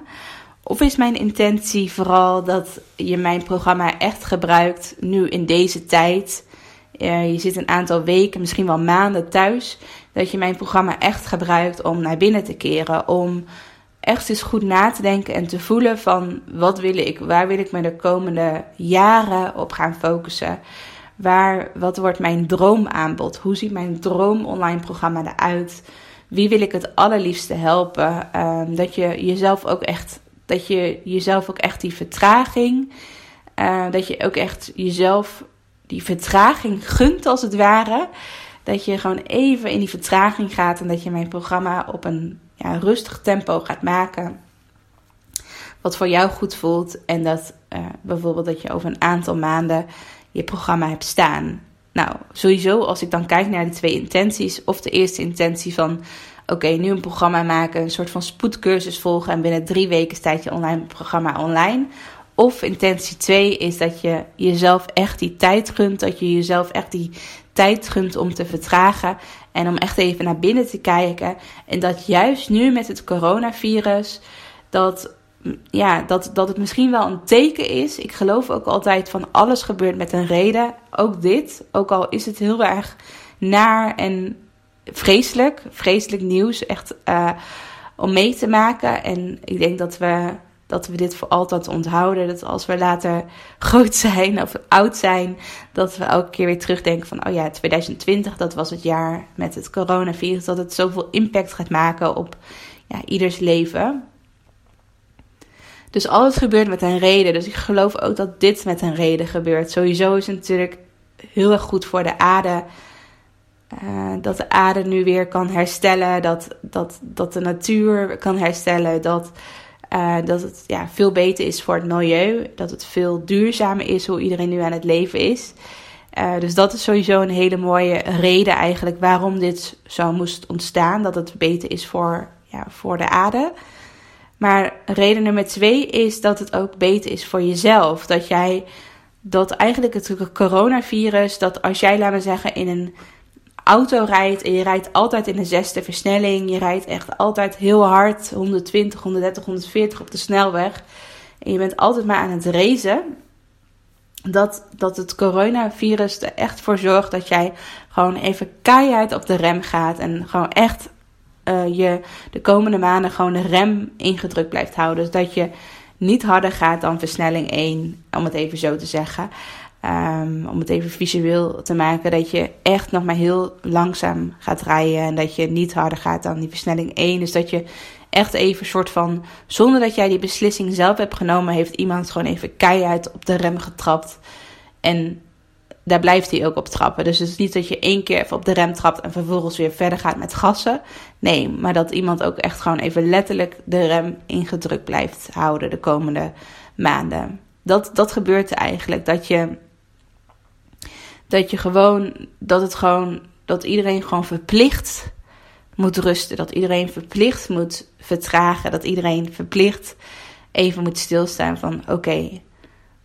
Of 0.63 0.81
is 0.81 0.95
mijn 0.95 1.15
intentie 1.15 1.91
vooral 1.91 2.43
dat 2.43 2.79
je 2.95 3.17
mijn 3.17 3.43
programma 3.43 3.97
echt 3.97 4.25
gebruikt 4.25 4.95
nu 4.99 5.27
in 5.27 5.45
deze 5.45 5.85
tijd? 5.85 6.47
Je 6.91 7.35
zit 7.37 7.55
een 7.55 7.67
aantal 7.67 8.03
weken, 8.03 8.39
misschien 8.39 8.65
wel 8.65 8.79
maanden 8.79 9.29
thuis. 9.29 9.77
Dat 10.13 10.31
je 10.31 10.37
mijn 10.37 10.55
programma 10.55 10.99
echt 10.99 11.25
gebruikt 11.25 11.81
om 11.81 12.01
naar 12.01 12.17
binnen 12.17 12.43
te 12.43 12.53
keren. 12.53 13.07
Om 13.07 13.45
echt 13.99 14.29
eens 14.29 14.41
goed 14.41 14.63
na 14.63 14.91
te 14.91 15.01
denken 15.01 15.33
en 15.33 15.47
te 15.47 15.59
voelen 15.59 15.97
van 15.97 16.41
wat 16.51 16.79
wil 16.79 16.97
ik, 16.97 17.19
waar 17.19 17.47
wil 17.47 17.59
ik 17.59 17.71
me 17.71 17.81
de 17.81 17.95
komende 17.95 18.63
jaren 18.75 19.55
op 19.55 19.71
gaan 19.71 19.95
focussen. 19.95 20.59
Waar, 21.15 21.71
wat 21.75 21.97
wordt 21.97 22.19
mijn 22.19 22.47
droomaanbod? 22.47 23.37
Hoe 23.37 23.55
ziet 23.55 23.71
mijn 23.71 23.99
droom 23.99 24.45
online 24.45 24.79
programma 24.79 25.35
eruit? 25.35 25.83
Wie 26.27 26.49
wil 26.49 26.61
ik 26.61 26.71
het 26.71 26.95
allerliefste 26.95 27.53
helpen? 27.53 28.29
Um, 28.35 28.75
dat 28.75 28.95
je 28.95 29.25
jezelf 29.25 29.65
ook 29.65 29.81
echt, 29.81 30.19
dat 30.45 30.67
je 30.67 31.01
jezelf 31.03 31.49
ook 31.49 31.57
echt 31.57 31.81
die 31.81 31.93
vertraging, 31.93 32.91
uh, 33.55 33.91
dat 33.91 34.07
je 34.07 34.23
ook 34.23 34.35
echt 34.35 34.71
jezelf 34.75 35.43
die 35.87 36.03
vertraging 36.03 36.91
gunt 36.95 37.25
als 37.25 37.41
het 37.41 37.55
ware. 37.55 38.09
Dat 38.63 38.85
je 38.85 38.97
gewoon 38.97 39.17
even 39.17 39.69
in 39.69 39.79
die 39.79 39.89
vertraging 39.89 40.53
gaat 40.53 40.79
en 40.79 40.87
dat 40.87 41.03
je 41.03 41.11
mijn 41.11 41.27
programma 41.27 41.87
op 41.91 42.05
een 42.05 42.39
ja, 42.59 42.77
rustig 42.77 43.19
tempo 43.21 43.59
gaat 43.59 43.81
maken. 43.81 44.39
Wat 45.81 45.97
voor 45.97 46.07
jou 46.07 46.29
goed 46.29 46.55
voelt. 46.55 47.05
En 47.05 47.23
dat 47.23 47.53
uh, 47.73 47.85
bijvoorbeeld 48.01 48.45
dat 48.45 48.61
je 48.61 48.71
over 48.71 48.89
een 48.89 49.01
aantal 49.01 49.35
maanden 49.35 49.85
je 50.31 50.43
programma 50.43 50.89
hebt 50.89 51.03
staan. 51.03 51.61
Nou, 51.91 52.09
sowieso 52.31 52.79
als 52.79 53.01
ik 53.01 53.11
dan 53.11 53.25
kijk 53.25 53.47
naar 53.47 53.65
de 53.65 53.71
twee 53.71 53.93
intenties. 53.93 54.63
Of 54.63 54.81
de 54.81 54.89
eerste 54.89 55.21
intentie 55.21 55.73
van 55.73 56.01
oké, 56.47 56.67
nu 56.67 56.89
een 56.89 57.01
programma 57.01 57.43
maken, 57.43 57.81
een 57.81 57.91
soort 57.91 58.09
van 58.09 58.21
spoedcursus 58.21 58.99
volgen 58.99 59.33
en 59.33 59.41
binnen 59.41 59.65
drie 59.65 59.87
weken 59.87 60.17
staat 60.17 60.43
je 60.43 60.51
online 60.51 60.81
programma 60.81 61.41
online. 61.41 61.87
Of 62.39 62.61
intentie 62.61 63.17
2 63.17 63.57
is 63.57 63.77
dat 63.77 64.01
je 64.01 64.23
jezelf 64.35 64.85
echt 64.85 65.19
die 65.19 65.35
tijd 65.35 65.69
gunt, 65.69 65.99
dat 65.99 66.19
je 66.19 66.33
jezelf 66.33 66.69
echt 66.69 66.91
die 66.91 67.11
tijd 67.53 67.89
gunt 67.89 68.15
om 68.15 68.33
te 68.33 68.45
vertragen 68.45 69.17
en 69.51 69.67
om 69.67 69.77
echt 69.77 69.97
even 69.97 70.25
naar 70.25 70.39
binnen 70.39 70.67
te 70.67 70.79
kijken. 70.79 71.35
En 71.65 71.79
dat 71.79 72.05
juist 72.05 72.49
nu 72.49 72.71
met 72.71 72.87
het 72.87 73.03
coronavirus, 73.03 74.21
dat 74.69 75.15
ja, 75.69 76.01
dat, 76.01 76.29
dat 76.33 76.47
het 76.47 76.57
misschien 76.57 76.91
wel 76.91 77.07
een 77.07 77.23
teken 77.23 77.67
is. 77.69 77.97
Ik 77.97 78.11
geloof 78.11 78.49
ook 78.49 78.65
altijd 78.65 79.09
van 79.09 79.27
alles 79.31 79.61
gebeurt 79.61 79.97
met 79.97 80.13
een 80.13 80.27
reden. 80.27 80.75
Ook 80.91 81.21
dit. 81.21 81.63
Ook 81.71 81.91
al 81.91 82.09
is 82.09 82.25
het 82.25 82.37
heel 82.37 82.63
erg 82.63 82.95
naar 83.37 83.95
en 83.95 84.37
vreselijk. 84.85 85.61
Vreselijk 85.69 86.21
nieuws. 86.21 86.65
Echt 86.65 86.95
uh, 87.09 87.31
om 87.95 88.13
mee 88.13 88.35
te 88.35 88.47
maken. 88.47 89.03
En 89.03 89.39
ik 89.43 89.59
denk 89.59 89.77
dat 89.77 89.97
we, 89.97 90.33
dat 90.69 90.87
we 90.87 90.97
dit 90.97 91.15
voor 91.15 91.27
altijd 91.27 91.67
onthouden. 91.67 92.27
Dat 92.27 92.43
als 92.43 92.65
we 92.65 92.77
later 92.77 93.23
groot 93.59 93.95
zijn 93.95 94.41
of 94.41 94.53
oud 94.67 94.97
zijn. 94.97 95.37
Dat 95.71 95.97
we 95.97 96.03
elke 96.03 96.29
keer 96.29 96.45
weer 96.45 96.59
terugdenken 96.59 97.07
van... 97.07 97.27
Oh 97.27 97.33
ja, 97.33 97.49
2020 97.49 98.37
dat 98.37 98.53
was 98.53 98.69
het 98.69 98.83
jaar 98.83 99.25
met 99.35 99.55
het 99.55 99.69
coronavirus. 99.69 100.45
Dat 100.45 100.57
het 100.57 100.73
zoveel 100.73 101.07
impact 101.11 101.53
gaat 101.53 101.69
maken 101.69 102.15
op 102.15 102.37
ja, 102.87 103.01
ieders 103.05 103.39
leven. 103.39 104.03
Dus 105.89 106.07
alles 106.07 106.35
gebeurt 106.35 106.67
met 106.67 106.81
een 106.81 106.99
reden. 106.99 107.33
Dus 107.33 107.47
ik 107.47 107.55
geloof 107.55 108.01
ook 108.01 108.15
dat 108.15 108.39
dit 108.39 108.65
met 108.65 108.81
een 108.81 108.95
reden 108.95 109.27
gebeurt. 109.27 109.71
Sowieso 109.71 110.15
is 110.15 110.27
het 110.27 110.35
natuurlijk 110.35 110.77
heel 111.27 111.51
erg 111.51 111.61
goed 111.61 111.85
voor 111.85 112.03
de 112.03 112.17
aarde. 112.17 112.63
Uh, 113.83 114.13
dat 114.21 114.37
de 114.37 114.49
aarde 114.49 114.83
nu 114.83 115.03
weer 115.03 115.27
kan 115.27 115.47
herstellen. 115.47 116.21
Dat, 116.21 116.47
dat, 116.61 116.99
dat 117.01 117.33
de 117.33 117.39
natuur 117.39 118.17
kan 118.17 118.37
herstellen. 118.37 119.01
Dat, 119.01 119.31
uh, 119.93 120.15
dat 120.25 120.41
het 120.41 120.63
ja, 120.67 120.87
veel 120.87 121.11
beter 121.11 121.45
is 121.45 121.63
voor 121.63 121.75
het 121.75 121.85
milieu. 121.85 122.47
Dat 122.55 122.69
het 122.69 122.85
veel 122.85 123.25
duurzamer 123.25 123.85
is 123.85 124.07
hoe 124.07 124.21
iedereen 124.21 124.49
nu 124.49 124.59
aan 124.59 124.71
het 124.71 124.83
leven 124.83 125.19
is. 125.19 125.53
Uh, 126.17 126.39
dus 126.39 126.55
dat 126.55 126.73
is 126.73 126.83
sowieso 126.83 127.21
een 127.21 127.29
hele 127.29 127.57
mooie 127.57 127.97
reden 127.97 128.53
eigenlijk 128.53 128.99
waarom 128.99 129.39
dit 129.39 129.77
zo 129.87 130.11
moest 130.11 130.45
ontstaan. 130.45 131.03
Dat 131.03 131.15
het 131.15 131.33
beter 131.37 131.71
is 131.71 131.87
voor, 131.87 132.27
ja, 132.43 132.65
voor 132.67 132.97
de 132.97 133.09
aarde. 133.09 133.53
Maar 134.37 134.73
reden 134.85 135.23
nummer 135.23 135.45
twee 135.45 135.85
is 135.85 136.21
dat 136.21 136.39
het 136.39 136.55
ook 136.55 136.77
beter 136.77 137.11
is 137.11 137.25
voor 137.25 137.41
jezelf. 137.41 138.05
Dat 138.05 138.27
jij, 138.27 138.63
dat 139.21 139.51
eigenlijk 139.51 139.93
het 139.93 140.31
coronavirus, 140.33 141.37
dat 141.37 141.61
als 141.61 141.79
jij, 141.79 141.97
laten 141.97 142.17
we 142.17 142.23
zeggen, 142.23 142.55
in 142.55 142.67
een 142.67 142.95
auto 143.69 144.03
rijdt 144.03 144.41
en 144.41 144.53
je 144.53 144.63
rijdt 144.63 144.93
altijd 144.93 145.27
in 145.27 145.35
de 145.35 145.45
zesde 145.45 145.83
versnelling, 145.83 146.49
je 146.49 146.57
rijdt 146.57 146.85
echt 146.85 147.17
altijd 147.17 147.55
heel 147.55 147.85
hard, 147.85 148.29
120, 148.29 149.01
130, 149.01 149.45
140 149.45 150.01
op 150.01 150.11
de 150.11 150.17
snelweg, 150.17 150.83
en 151.39 151.51
je 151.51 151.57
bent 151.57 151.75
altijd 151.75 152.05
maar 152.05 152.17
aan 152.17 152.29
het 152.29 152.45
racen, 152.45 153.01
dat, 154.23 154.65
dat 154.75 154.97
het 154.97 155.15
coronavirus 155.15 156.21
er 156.21 156.33
echt 156.33 156.61
voor 156.61 156.77
zorgt 156.77 157.11
dat 157.11 157.27
jij 157.27 157.53
gewoon 157.89 158.15
even 158.15 158.51
keihard 158.61 159.13
op 159.13 159.25
de 159.25 159.35
rem 159.35 159.61
gaat 159.61 159.99
en 159.99 160.27
gewoon 160.27 160.49
echt 160.49 160.89
uh, 161.43 161.77
je 161.77 161.99
de 162.31 162.41
komende 162.41 162.77
maanden 162.77 163.11
gewoon 163.11 163.33
de 163.33 163.41
rem 163.41 163.91
ingedrukt 163.97 164.49
blijft 164.49 164.75
houden. 164.75 165.03
Dus 165.03 165.13
dat 165.13 165.33
je 165.33 165.49
niet 165.97 166.23
harder 166.23 166.51
gaat 166.51 166.81
dan 166.81 166.99
versnelling 166.99 167.51
1, 167.51 168.03
om 168.11 168.23
het 168.23 168.33
even 168.33 168.57
zo 168.57 168.75
te 168.75 168.85
zeggen. 168.85 169.29
Um, 169.85 170.47
om 170.47 170.59
het 170.59 170.69
even 170.69 170.89
visueel 170.89 171.61
te 171.61 171.73
maken, 171.73 172.11
dat 172.11 172.31
je 172.31 172.49
echt 172.63 172.91
nog 172.91 173.03
maar 173.03 173.15
heel 173.15 173.55
langzaam 173.61 174.33
gaat 174.39 174.61
rijden. 174.61 175.01
En 175.01 175.15
dat 175.15 175.35
je 175.35 175.47
niet 175.47 175.73
harder 175.73 175.97
gaat 175.97 176.23
dan 176.23 176.39
die 176.39 176.49
versnelling 176.49 176.93
1. 176.93 177.19
Dus 177.19 177.31
dat 177.31 177.49
je 177.49 177.63
echt 178.09 178.33
even 178.33 178.65
soort 178.65 178.89
van, 178.89 179.25
zonder 179.47 179.79
dat 179.79 179.95
jij 179.95 180.09
die 180.09 180.19
beslissing 180.19 180.73
zelf 180.73 180.97
hebt 180.97 181.15
genomen, 181.15 181.53
heeft 181.53 181.75
iemand 181.75 182.11
gewoon 182.11 182.27
even 182.27 182.57
keihard 182.57 183.11
op 183.11 183.25
de 183.25 183.35
rem 183.35 183.57
getrapt. 183.57 184.19
En 184.79 185.21
daar 185.83 185.99
blijft 185.99 186.31
hij 186.31 186.45
ook 186.45 186.55
op 186.55 186.67
trappen. 186.67 187.03
Dus 187.03 187.19
het 187.19 187.27
is 187.29 187.37
niet 187.37 187.53
dat 187.53 187.67
je 187.67 187.79
één 187.79 188.03
keer 188.03 188.21
even 188.21 188.37
op 188.37 188.45
de 188.45 188.53
rem 188.53 188.73
trapt 188.73 189.01
en 189.01 189.11
vervolgens 189.11 189.57
weer 189.57 189.71
verder 189.71 189.99
gaat 189.99 190.17
met 190.17 190.33
gassen. 190.33 190.81
Nee, 191.19 191.49
maar 191.49 191.73
dat 191.73 191.91
iemand 191.91 192.23
ook 192.23 192.37
echt 192.37 192.61
gewoon 192.61 192.79
even 192.79 193.09
letterlijk 193.09 193.59
de 193.63 193.85
rem 193.85 194.17
ingedrukt 194.25 194.85
blijft 194.85 195.29
houden 195.33 195.69
de 195.69 195.79
komende 195.79 196.31
maanden. 196.75 197.39
Dat, 197.63 197.91
dat 197.93 198.11
gebeurt 198.11 198.51
eigenlijk. 198.51 199.05
Dat 199.05 199.27
je, 199.27 199.57
dat 201.29 201.51
je 201.51 201.57
gewoon, 201.57 202.13
dat 202.39 202.61
het 202.61 202.75
gewoon, 202.75 203.19
dat 203.45 203.63
iedereen 203.63 204.03
gewoon 204.03 204.25
verplicht 204.25 205.11
moet 205.75 205.97
rusten. 205.97 206.37
Dat 206.37 206.51
iedereen 206.51 206.89
verplicht 206.89 207.49
moet 207.49 207.87
vertragen. 207.97 208.71
Dat 208.71 208.83
iedereen 208.83 209.33
verplicht 209.33 209.95
even 210.51 210.83
moet 210.83 210.97
stilstaan 210.97 211.57
van 211.57 211.83
oké, 211.87 212.41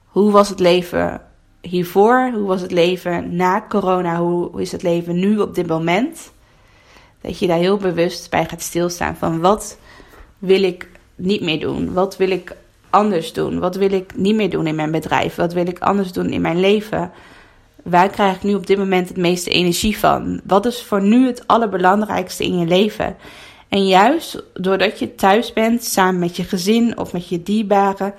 hoe 0.04 0.31
was 0.31 0.49
het 0.49 0.61
leven 0.61 1.21
hiervoor? 1.61 2.31
Hoe 2.35 2.47
was 2.47 2.61
het 2.61 2.71
leven 2.71 3.37
na 3.37 3.64
corona? 3.69 4.19
Hoe 4.19 4.61
is 4.61 4.73
het 4.73 4.83
leven 4.83 5.19
nu 5.19 5.38
op 5.38 5.54
dit 5.54 5.66
moment? 5.66 6.33
Dat 7.21 7.38
je 7.38 7.47
daar 7.47 7.59
heel 7.59 7.76
bewust 7.76 8.31
bij 8.31 8.45
gaat 8.45 8.62
stilstaan 8.62 9.16
van 9.16 9.40
wat 9.40 9.78
wil 10.38 10.62
ik 10.62 10.88
niet 11.14 11.40
meer 11.40 11.61
doen? 11.61 11.93
Wat 11.93 12.16
wil 12.16 12.31
ik 12.31 12.57
anders 12.90 13.33
doen? 13.33 13.59
Wat 13.59 13.76
wil 13.76 13.93
ik 13.93 14.16
niet 14.16 14.35
meer 14.35 14.50
doen 14.50 14.66
in 14.66 14.75
mijn 14.75 14.90
bedrijf? 14.90 15.35
Wat 15.35 15.52
wil 15.52 15.66
ik 15.66 15.78
anders 15.78 16.12
doen 16.12 16.31
in 16.31 16.40
mijn 16.40 16.61
leven? 16.61 17.12
Waar 17.85 18.09
krijg 18.09 18.37
ik 18.37 18.43
nu 18.43 18.55
op 18.55 18.67
dit 18.67 18.79
moment 18.79 19.09
het 19.09 19.17
meeste 19.17 19.50
energie 19.50 19.99
van? 19.99 20.41
Wat 20.45 20.67
is 20.67 20.83
voor 20.83 21.03
nu 21.03 21.26
het 21.26 21.47
allerbelangrijkste 21.47 22.45
in 22.45 22.59
je 22.59 22.67
leven? 22.67 23.17
En 23.69 23.87
juist 23.87 24.43
doordat 24.55 24.99
je 24.99 25.14
thuis 25.14 25.53
bent, 25.53 25.85
samen 25.85 26.21
met 26.21 26.37
je 26.37 26.45
gezin 26.45 26.99
of 26.99 27.12
met 27.12 27.29
je 27.29 27.43
dierbaren, 27.43 28.14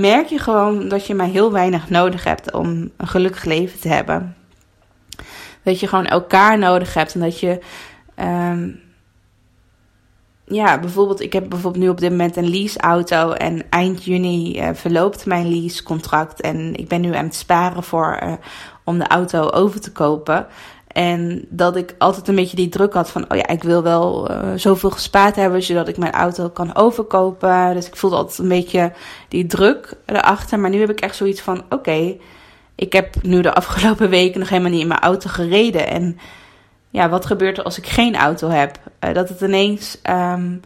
merk 0.00 0.26
je 0.26 0.38
gewoon 0.38 0.88
dat 0.88 1.06
je 1.06 1.14
maar 1.14 1.26
heel 1.26 1.52
weinig 1.52 1.90
nodig 1.90 2.24
hebt 2.24 2.52
om 2.52 2.90
een 2.96 3.08
gelukkig 3.08 3.44
leven 3.44 3.80
te 3.80 3.88
hebben. 3.88 4.36
Dat 5.62 5.80
je 5.80 5.86
gewoon 5.86 6.06
elkaar 6.06 6.58
nodig 6.58 6.94
hebt 6.94 7.14
en 7.14 7.20
dat 7.20 7.40
je, 7.40 7.60
um, 8.20 8.80
ja, 10.50 10.78
bijvoorbeeld, 10.78 11.20
ik 11.20 11.32
heb 11.32 11.48
bijvoorbeeld 11.48 11.84
nu 11.84 11.90
op 11.90 12.00
dit 12.00 12.10
moment 12.10 12.36
een 12.36 12.50
leaseauto. 12.50 13.32
En 13.32 13.62
eind 13.70 14.04
juni 14.04 14.60
uh, 14.60 14.68
verloopt 14.72 15.26
mijn 15.26 15.48
leasecontract. 15.48 16.40
En 16.40 16.74
ik 16.74 16.88
ben 16.88 17.00
nu 17.00 17.14
aan 17.14 17.24
het 17.24 17.34
sparen 17.34 17.82
voor, 17.82 18.20
uh, 18.22 18.32
om 18.84 18.98
de 18.98 19.06
auto 19.06 19.50
over 19.50 19.80
te 19.80 19.92
kopen. 19.92 20.46
En 20.86 21.44
dat 21.48 21.76
ik 21.76 21.94
altijd 21.98 22.28
een 22.28 22.34
beetje 22.34 22.56
die 22.56 22.68
druk 22.68 22.92
had 22.92 23.10
van, 23.10 23.24
oh 23.30 23.36
ja, 23.36 23.46
ik 23.46 23.62
wil 23.62 23.82
wel 23.82 24.30
uh, 24.30 24.38
zoveel 24.56 24.90
gespaard 24.90 25.36
hebben, 25.36 25.62
zodat 25.62 25.88
ik 25.88 25.96
mijn 25.96 26.12
auto 26.12 26.48
kan 26.48 26.76
overkopen. 26.76 27.74
Dus 27.74 27.86
ik 27.86 27.96
voelde 27.96 28.16
altijd 28.16 28.38
een 28.38 28.48
beetje 28.48 28.92
die 29.28 29.46
druk 29.46 29.96
erachter. 30.06 30.58
Maar 30.58 30.70
nu 30.70 30.80
heb 30.80 30.90
ik 30.90 31.00
echt 31.00 31.16
zoiets 31.16 31.40
van, 31.40 31.62
oké, 31.68 32.16
ik 32.74 32.92
heb 32.92 33.22
nu 33.22 33.40
de 33.40 33.54
afgelopen 33.54 34.10
weken 34.20 34.40
nog 34.40 34.48
helemaal 34.48 34.70
niet 34.70 34.80
in 34.80 34.88
mijn 34.88 35.00
auto 35.00 35.30
gereden. 35.30 35.88
En 35.88 36.18
ja, 36.90 37.08
wat 37.08 37.26
gebeurt 37.26 37.58
er 37.58 37.64
als 37.64 37.78
ik 37.78 37.86
geen 37.86 38.16
auto 38.16 38.48
heb? 38.48 38.78
Uh, 39.04 39.14
dat 39.14 39.28
het 39.28 39.40
ineens, 39.40 39.98
um, 40.10 40.60